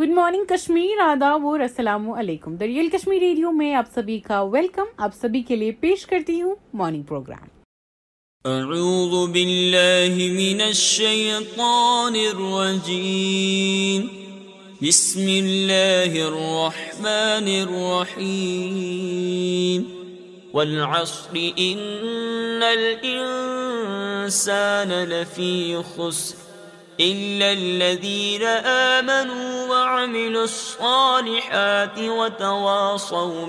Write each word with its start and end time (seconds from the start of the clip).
Good 0.00 0.10
morning 0.14 0.44
Kashmir 0.48 0.98
ادا 1.00 1.28
و 1.40 1.56
رسلام 1.58 2.08
علیکم 2.10 2.56
دریال 2.62 2.88
کشمیر 2.92 3.18
ریڈیو 3.22 3.50
میں 3.60 3.70
آپ 3.80 3.84
سبھی 3.94 4.18
کا 4.26 4.40
ویلکم 4.54 4.86
آپ 5.04 5.12
سبھی 5.20 5.40
کے 5.50 5.54
لیے 5.56 5.70
پیش 5.84 6.04
کرتی 6.06 6.40
ہوں 6.40 6.54
مارننگ 6.80 7.04
پروگرام 7.10 7.46
اعوذ 8.50 9.14
باللہ 9.32 10.14
من 10.34 10.60
الشیطان 10.66 12.14
الرجیم 12.26 14.06
بسم 14.82 15.24
اللہ 15.38 16.12
الرحمن 16.26 17.48
الرحیم 17.56 19.84
والعصر 20.54 21.36
ان 21.56 22.62
الانسان 22.72 24.90
لفی 25.14 25.54
خسر 25.94 26.45
إلا 27.00 27.52
الذين 27.52 28.42
آمنوا 28.64 29.68
وعملوا 29.70 30.42
الصالحات 30.44 31.98
وتواصوا 31.98 33.46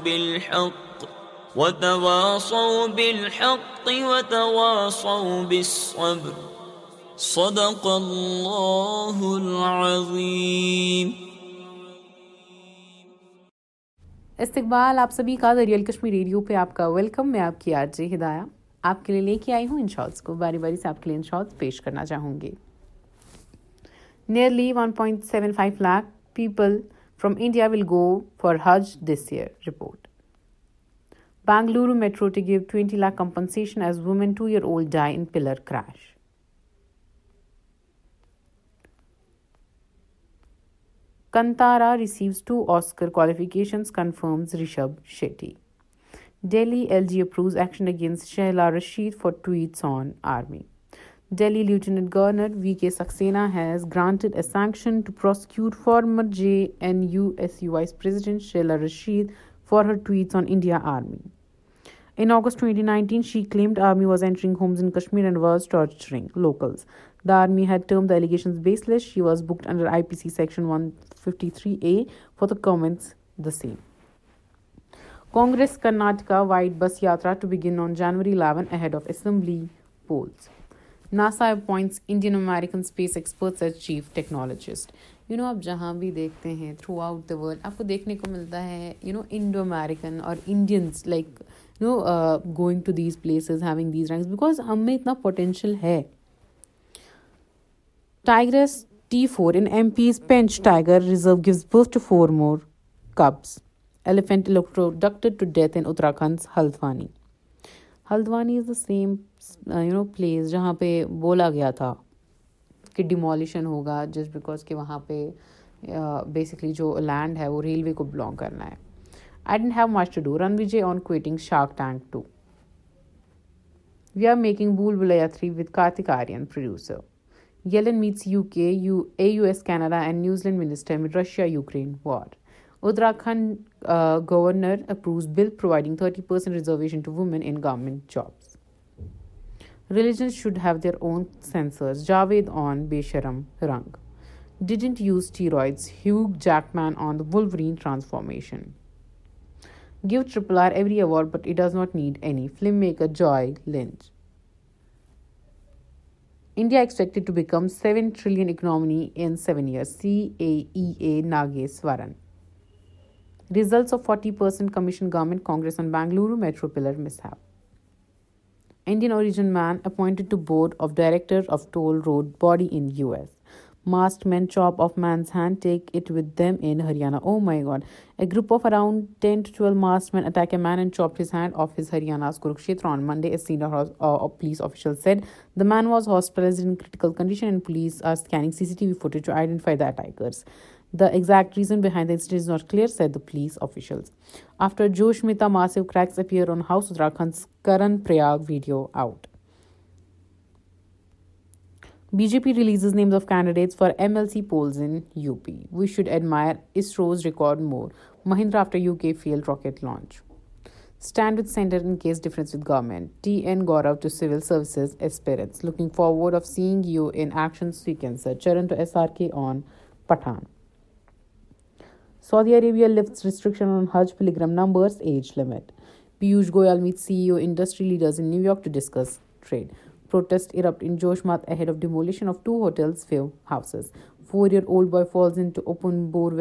وتواصوا 1.55 1.55
وتواصوا 1.55 2.87
بالحق 2.87 3.85
بالحق 3.85 4.33
بالصبر 5.49 6.33
صدق 7.17 7.87
استقبال 14.41 14.97
آپ 14.99 15.11
سبھی 15.11 15.35
کا 15.41 15.53
ریئل 15.65 15.83
کشمیر 15.85 16.11
ریڈیو 16.13 16.41
پہ 16.47 16.53
آپ 16.65 16.75
کا 16.75 16.87
ویلکم 16.87 17.31
میں 17.31 17.39
آپ 17.41 17.61
کی 17.61 17.73
آج 17.75 18.01
ہدایہ 18.13 18.41
آپ 18.91 19.05
کے 19.05 19.13
لیے 19.13 19.21
لے 19.21 19.37
کے 19.45 19.53
آئی 19.53 19.67
ہوں 19.67 19.79
ان 19.81 19.87
شاءٹس 19.95 20.21
کو 20.21 20.33
باری 20.43 20.57
باری 20.65 20.75
سے 20.81 20.87
آپ 20.87 21.01
کے 21.03 21.09
لیے 21.09 21.17
ان 21.17 21.23
شاءٹ 21.31 21.57
پیش 21.59 21.81
کرنا 21.81 22.05
چاہوں 22.05 22.39
گی 22.41 22.51
Nearly 24.29 24.73
1.75 24.73 25.79
lakh 25.79 26.03
people 26.33 26.81
from 27.15 27.37
India 27.37 27.69
will 27.69 27.85
go 27.91 28.25
for 28.37 28.57
Hajj 28.57 28.97
this 29.01 29.31
year, 29.31 29.51
report. 29.65 30.07
Bangalore 31.45 31.95
Metro 31.95 32.27
to 32.29 32.41
give 32.41 32.67
20 32.67 32.97
lakh 32.97 33.15
compensation 33.15 33.81
as 33.81 34.01
woman 34.01 34.35
2-year-old 34.35 34.89
die 34.89 35.09
in 35.19 35.25
pillar 35.27 35.55
crash. 35.55 36.13
Kantara 41.31 41.97
receives 41.97 42.41
2 42.41 42.65
Oscar 42.67 43.09
qualifications, 43.09 43.91
confirms 43.91 44.53
Rishabh 44.53 44.97
Shetty. 45.07 45.55
Delhi 46.45 46.85
LG 46.87 47.21
approves 47.21 47.55
action 47.55 47.87
against 47.87 48.27
Sheila 48.27 48.71
Rashid 48.73 49.15
for 49.15 49.31
tweets 49.31 49.85
on 49.85 50.15
army. 50.21 50.65
Delhi 51.35 51.61
lieutenant 51.63 52.13
governor 52.15 52.51
V 52.61 52.73
K 52.81 52.89
Saxena 52.89 53.47
has 53.53 53.85
granted 53.95 54.35
a 54.35 54.41
sanction 54.41 54.99
to 55.05 55.11
prosecute 55.21 56.21
J 56.33 56.65
N 56.87 57.01
U 57.11 57.29
S 57.37 57.61
U 57.63 57.71
vice 57.71 57.97
president 58.03 58.41
Shehla 58.41 58.75
Rashid 58.83 59.31
for 59.69 59.85
her 59.85 59.93
tweets 60.05 60.35
on 60.35 60.45
India 60.47 60.79
army 60.93 62.23
انگسٹین 62.31 63.21
she 63.25 63.41
claimed 63.51 63.79
army 63.87 64.05
was 64.05 64.23
entering 64.23 64.55
بکڈر 69.47 69.85
I 69.91 70.03
P 70.09 70.15
C 70.21 70.29
section 70.35 70.89
three 71.53 71.75
A 71.81 71.97
for 72.39 72.53
the 73.45 73.51
same 73.57 73.73
Congress 75.33 75.77
Karnataka 75.81 76.39
wide 76.47 76.71
bus 76.79 77.01
yatra 77.03 77.33
to 77.41 77.47
begin 77.47 77.79
on 77.79 77.93
January 77.93 78.31
eleven 78.41 78.65
ahead 78.75 78.95
of 78.95 79.09
assembly 79.09 79.59
polls 80.07 80.47
NASA 81.15 81.45
appoints 81.51 81.99
Indian 82.07 82.35
experts 82.55 83.61
as 83.63 83.75
chief 83.81 84.09
technologist 84.13 84.91
you 85.29 85.37
know 85.37 85.45
آپ 85.45 85.61
جہاں 85.63 85.93
بھی 85.93 86.09
دیکھتے 86.11 86.53
ہیں 86.53 86.73
through 86.79 86.99
out 87.01 87.29
the 87.29 87.37
world 87.39 87.59
آپ 87.65 87.77
کو 87.77 87.83
دیکھنے 87.83 88.15
کو 88.17 88.31
ملتا 88.31 88.63
ہے 88.63 88.91
یو 89.03 89.13
نو 89.13 89.21
انڈو 89.37 89.59
امیریکن 89.61 90.17
اور 90.23 90.35
Indians 90.47 91.05
like 91.07 91.39
you 91.79 91.87
know 91.93 92.37
going 92.57 92.81
to 92.85 92.91
these 92.97 93.17
places 93.21 93.63
having 93.63 93.91
these 93.91 94.11
because 94.11 94.59
ہم 94.67 94.79
میں 94.85 94.95
اتنا 94.95 95.13
پوٹینشیل 95.21 95.75
ہے 95.83 96.01
tigers 98.25 98.83
T 99.09 99.25
four 99.35 99.53
in 99.57 99.67
M 99.73 99.89
P's 99.95 100.21
Pench 100.27 100.61
tiger 100.63 101.01
reserve 101.09 101.35
gives 101.45 101.65
birth 101.73 101.89
to 101.93 101.99
four 102.07 102.29
more 102.41 102.57
cubs 103.15 103.57
in 104.05 104.19
Uttarakhand 105.85 106.39
Haldwani 106.57 107.07
Haldwani 108.11 108.57
is 108.57 108.67
the 108.67 108.73
same 108.73 109.13
you 109.67 109.93
know 109.93 110.03
place 110.17 110.49
جہاں 110.51 110.73
پہ 110.79 110.87
بولا 111.21 111.49
گیا 111.53 111.69
تھا 111.77 111.93
کہ 112.95 113.03
ڈیمالیشن 113.07 113.65
ہوگا 113.65 114.03
جسٹ 114.13 114.31
بیکاز 114.33 114.63
کہ 114.65 114.75
وہاں 114.75 114.99
پہ 115.07 115.25
بیسکلی 116.33 116.69
uh, 116.69 116.75
جو 116.77 116.97
لینڈ 116.99 117.37
ہے 117.37 117.47
وہ 117.47 117.61
ریلوے 117.61 117.93
کو 117.99 118.03
بلانگ 118.03 118.35
کرنا 118.35 118.65
ہے 118.67 118.75
I 119.45 119.59
didn't 119.59 119.73
have 119.75 119.87
much 119.97 120.13
to 120.15 120.21
do 120.23 120.37
Ranvijay 120.59 120.81
on 120.83 120.99
quitting 121.09 121.37
Shark 121.41 121.77
Tank 121.77 122.11
to 122.13 122.21
we 124.15 124.27
are 124.27 124.35
making 124.35 124.75
بول 124.75 125.11
three 125.33 125.49
with 125.57 125.71
Kartik 125.71 126.09
Aaryan 126.09 126.45
producer 126.53 126.97
Yellen 127.73 127.99
meets 127.99 128.27
U 128.27 128.41
U 128.57 128.65
U 128.71 129.01
K 129.13 129.23
A 129.23 129.29
S 129.47 129.63
Canada 129.63 129.99
and 130.03 130.25
land 130.45 130.59
minister 130.63 130.97
amid 130.97 131.15
Russia 131.15 131.45
Ukraine 131.45 131.93
war 132.05 132.35
Uttarakhand 132.81 133.55
governor 134.31 134.75
approves 134.89 135.27
bill 135.35 135.49
providing 135.61 135.95
thirty 135.95 136.21
percent 136.27 136.55
reservation 136.55 137.01
to 137.05 137.13
women 137.13 137.41
in 137.45 137.55
government 137.63 138.11
jobs 138.15 138.46
Religions 139.89 140.35
should 140.35 140.57
have 140.57 140.81
their 140.81 140.97
own 141.01 141.27
censors. 141.39 142.05
Javed 142.07 142.51
on 142.63 142.87
Besharam 142.87 143.45
Rang 143.61 143.93
didn't 144.71 144.99
use 144.99 145.31
steroids. 145.31 145.87
Hugh 146.03 146.33
Jackman 146.37 146.95
on 146.95 147.17
the 147.17 147.23
Wolverine 147.23 147.77
transformation. 147.77 148.73
Give 150.05 150.29
Triple 150.31 150.59
R 150.59 150.71
every 150.71 150.99
award, 150.99 151.31
but 151.31 151.47
it 151.47 151.55
does 151.55 151.73
not 151.73 151.95
need 151.95 152.19
any. 152.21 152.49
Filmmaker 152.49 153.11
Joy 153.21 153.55
Lynch. 153.65 154.11
India 156.55 156.81
expected 156.81 157.25
to 157.25 157.31
become 157.31 157.69
7 157.69 158.11
trillion 158.11 158.49
economy 158.49 159.11
in 159.15 159.35
7 159.37 159.67
years. 159.67 159.97
CAEA 159.97 161.23
Nageswaran. 161.33 162.15
Results 163.49 163.93
of 163.93 164.03
40% 164.03 164.73
Commission 164.73 165.09
Government 165.09 165.43
Congress 165.43 165.79
on 165.79 165.91
Bangalore 165.91 166.35
Metro 166.35 166.67
Pillar 166.67 166.93
mishap. 166.93 167.35
Indian 168.87 169.11
origin 169.11 169.51
man 169.51 169.81
appointed 169.83 170.29
to 170.29 170.37
board 170.37 170.73
of 170.79 170.95
director 170.95 171.43
of 171.49 171.69
toll 171.73 171.95
road 171.95 172.39
body 172.39 172.67
in 172.67 172.87
US. 172.99 173.27
Masked 173.85 174.25
men 174.25 174.47
chop 174.47 174.79
off 174.79 174.95
man's 174.97 175.31
hand, 175.31 175.61
take 175.61 175.91
it 175.93 176.09
with 176.09 176.35
them 176.37 176.57
in 176.61 176.79
Haryana. 176.79 177.19
Oh 177.21 177.39
my 177.39 177.59
god. 177.61 177.83
A 178.17 178.25
group 178.25 178.49
of 178.51 178.65
around 178.65 179.07
10 179.19 179.43
to 179.43 179.51
12 179.51 179.75
masked 179.75 180.13
men 180.13 180.23
attack 180.23 180.53
a 180.53 180.57
man 180.57 180.79
and 180.79 180.93
chopped 180.93 181.17
his 181.17 181.31
hand 181.31 181.53
off 181.55 181.75
his 181.75 181.91
Haryana's 181.91 182.39
Kurukshetra 182.39 182.85
on 182.85 183.05
Monday, 183.05 183.33
a 183.33 183.37
senior 183.37 183.87
uh, 183.99 184.27
police 184.27 184.61
official 184.61 184.95
said. 184.95 185.25
The 185.55 185.65
man 185.65 185.89
was 185.89 186.05
hospitalized 186.05 186.65
in 186.65 186.75
critical 186.77 187.13
condition 187.13 187.47
and 187.49 187.63
police 187.63 188.01
are 188.01 188.15
scanning 188.15 188.51
CCTV 188.51 189.01
footage 189.01 189.25
to 189.25 189.33
identify 189.33 189.75
the 189.75 189.89
attackers. 189.89 190.45
The exact 190.99 191.57
reason 191.57 191.81
behind 191.81 192.09
this 192.11 192.33
is 192.33 192.47
not 192.49 192.61
clear 192.69 192.87
said 192.87 193.13
police 193.31 193.57
officials 193.61 194.11
after 194.67 194.87
Joshimath's 194.95 195.77
cracks 195.93 196.19
appear 196.19 196.49
on 196.49 196.61
houses 196.69 196.91
Uttarakhand's 196.91 197.45
Karnaprayag 198.07 198.37
video 198.49 198.85
out 199.03 199.27
B 202.17 202.27
J 202.27 202.39
P 202.43 202.53
releases 202.57 202.95
names 202.95 203.13
candidates 203.15 203.75
for 203.77 203.91
M 203.97 204.15
L 204.17 204.27
C 204.27 204.41
polls 204.49 204.81
in 204.81 204.97
U 205.25 205.35
P 205.43 205.55
we 205.71 205.87
should 205.95 206.07
admire 206.11 206.55
his 206.79 206.97
rose 206.99 207.25
record 207.25 207.61
more 207.69 207.89
Mahindra 208.25 208.61
after 208.61 208.77
U 208.79 208.95
K 209.01 209.13
fail 209.23 209.41
rocket 209.47 209.83
launch 209.83 210.21
stand 211.01 211.39
with 211.39 211.49
centre 211.49 211.85
in 211.85 211.95
case 212.03 212.23
difference 212.23 212.55
with 212.55 212.67
government 212.69 213.09
T 213.23 213.35
M 213.45 213.65
Gaurav 213.67 213.93
to 214.03 214.11
civil 214.13 214.39
services 214.47 214.95
aspirants 214.99 215.63
looking 215.65 215.89
forward 215.95 216.35
of 216.35 216.45
seeing 216.47 216.85
you 216.89 217.09
انشن 217.13 217.71
sequence 217.85 218.27
Charan 218.43 218.67
to 218.69 218.75
S 218.85 218.95
R 219.03 219.15
K 219.17 219.29
on 219.47 219.59
Pathaan 220.07 220.43
Saudi 222.29 222.53
Arabia 222.55 222.87
lifts 222.87 223.23
restriction 223.25 223.85
four 234.31 234.47
year 234.51 234.63
old 234.67 234.89
boy 234.91 235.05
falls 235.11 235.37
in open 235.39 236.03
bore 236.11 236.31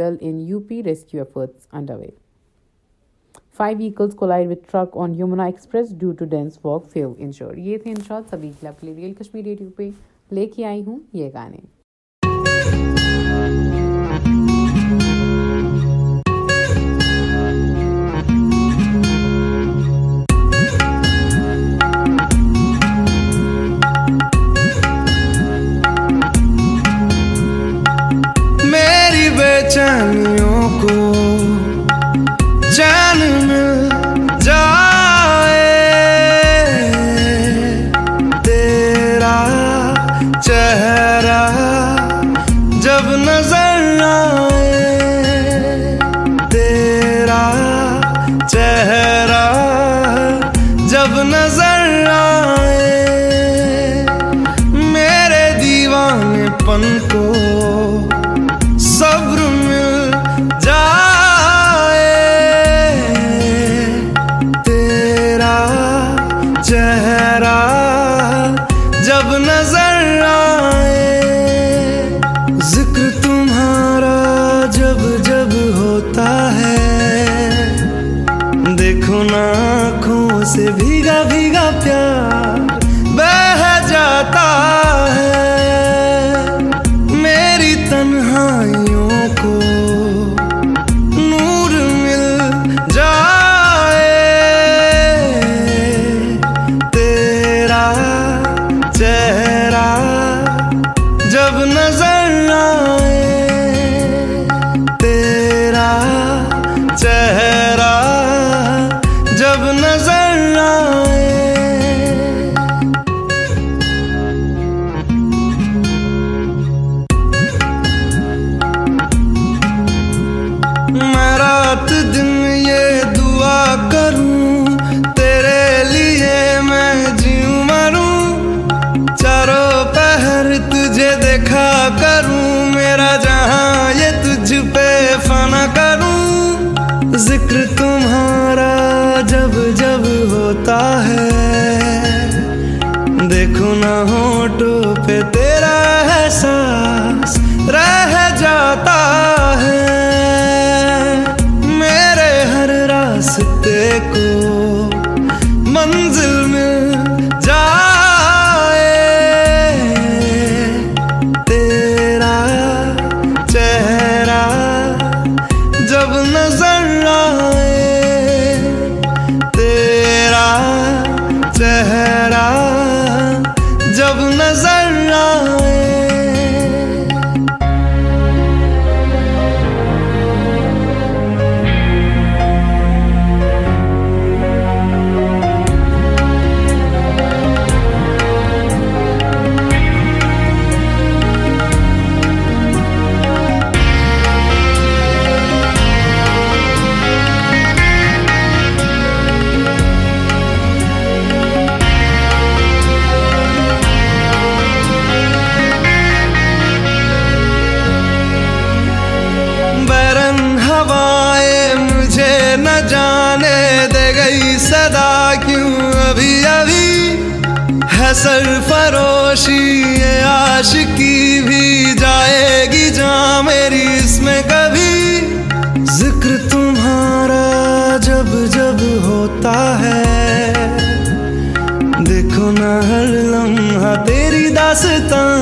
پہ 9.76 9.90
لے 10.34 10.46
کے 10.54 10.64
آئی 10.66 10.82
ہوں 10.86 10.98
یہ 11.12 11.30
گانے 11.34 11.64
دیکھنا 143.30 143.94
نہ 144.08 144.22
to 144.58 144.70
پہ 145.06 145.20
تیرا 145.32 145.74
احساس 146.12 147.36
رہ 147.74 148.28
جاتا 148.40 149.05
داستان 234.56 235.35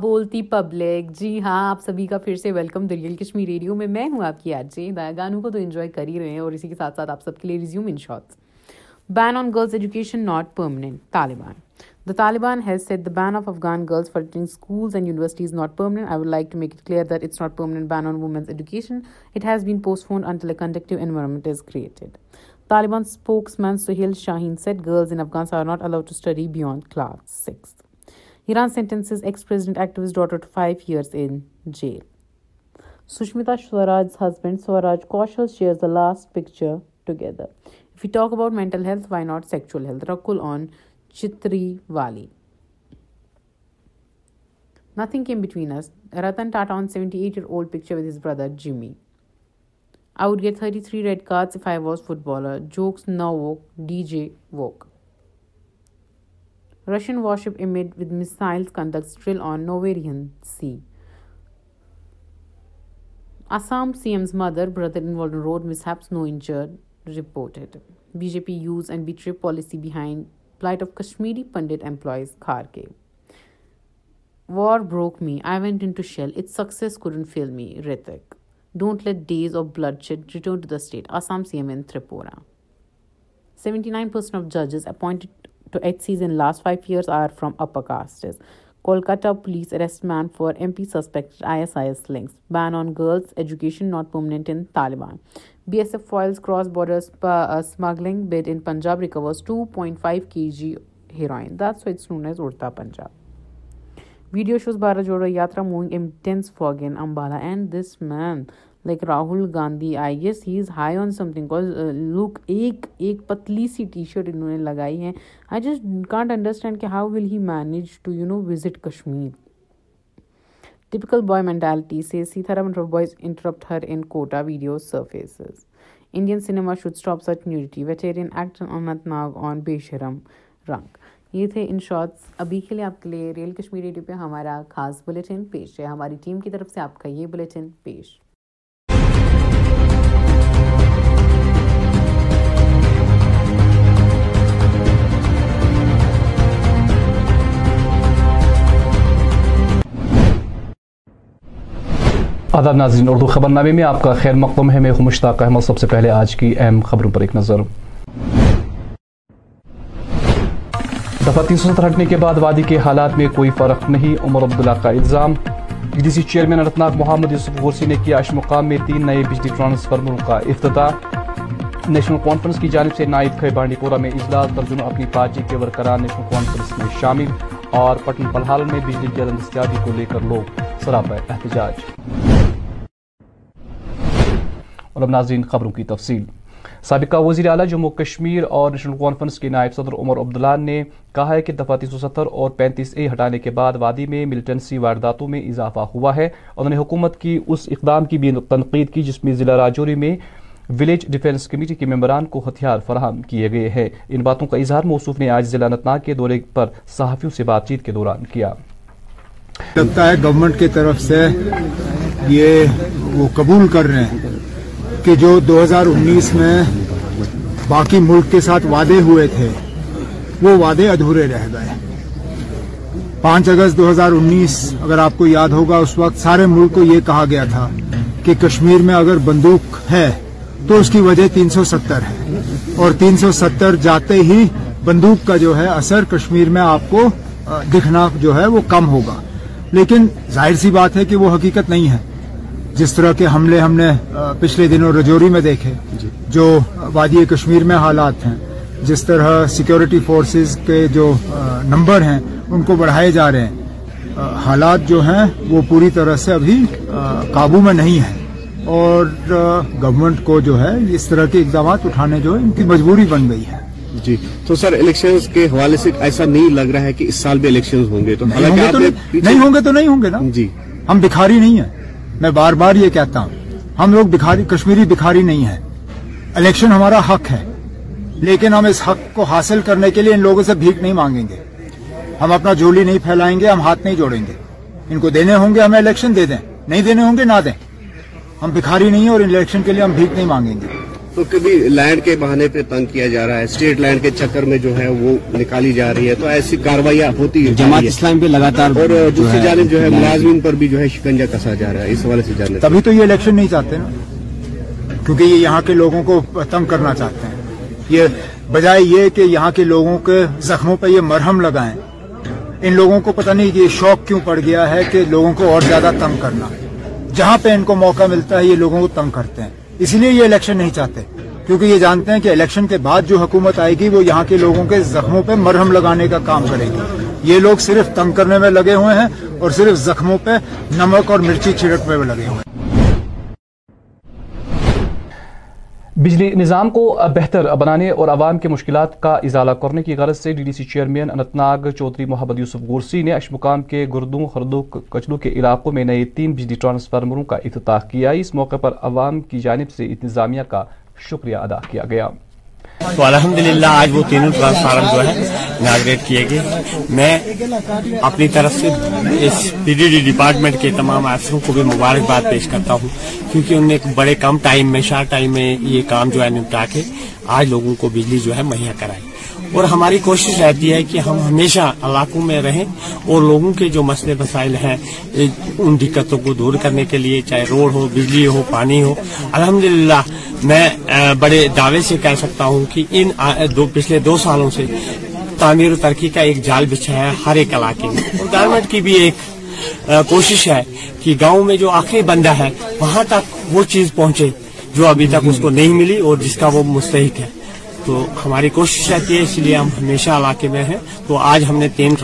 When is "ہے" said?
115.04-115.10, 135.80-135.84, 154.70-154.78, 191.34-191.42, 196.16-196.24, 210.10-210.14, 229.90-230.10, 232.10-232.40, 235.58-235.66, 238.40-238.46, 240.96-241.04, 241.90-241.98, 260.60-260.72, 263.52-263.58, 266.88-266.92, 277.30-277.42, 293.38-293.44, 294.78-294.88, 296.08-296.14, 297.46-297.52, 299.82-299.88, 300.80-300.88, 301.82-301.92, 314.70-314.82, 318.38-318.44, 355.08-355.14, 366.24-366.28, 368.36-368.42, 370.72-370.82, 386.94-387.10, 390.48-390.62, 392.38-392.50, 397.20-397.28, 399.16-399.20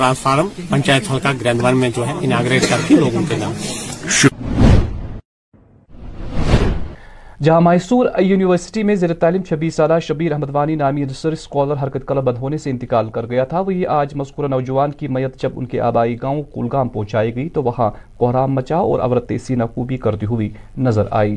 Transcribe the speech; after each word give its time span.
میں 1.81 1.89
جو 1.97 2.07
ہے 2.07 2.19
کر 2.21 2.49
کے 2.49 2.77
کے 2.89 2.97
لوگوں 2.97 3.23
جہاں 7.47 7.61
میسور 7.61 8.07
یونیورسٹی 8.25 8.83
میں 8.91 8.95
زیر 8.97 9.15
تعلیم 9.25 9.43
چھبیس 9.49 9.75
سالہ 9.75 9.99
شبیر 10.09 10.33
احمد 10.33 10.51
وانی 10.55 10.75
نامی 10.85 11.07
ریسرچ 11.07 11.39
اسکالر 11.41 11.83
حرکت 11.83 12.07
کلب 12.09 12.25
بند 12.31 12.39
ہونے 12.41 12.59
سے 12.67 12.71
انتقال 12.71 13.11
کر 13.17 13.27
گیا 13.31 13.45
تھا 13.55 13.61
وہی 13.67 13.85
آج 13.99 14.15
مذکورہ 14.23 14.49
نوجوان 14.55 14.93
کی 15.01 15.09
میت 15.17 15.41
جب 15.43 15.59
ان 15.59 15.67
کے 15.73 15.81
آبائی 15.91 16.17
گاؤں 16.23 16.43
کولگام 16.55 16.89
پہنچائی 16.99 17.35
گئی 17.37 17.49
تو 17.59 17.63
وہاں 17.71 17.91
کوہرام 18.23 18.55
مچا 18.55 18.77
اور 18.91 19.01
عورت 19.09 19.33
کوبی 19.75 19.97
کرتی 20.07 20.27
ہوئی 20.35 20.49
نظر 20.89 21.07
آئی 21.25 21.37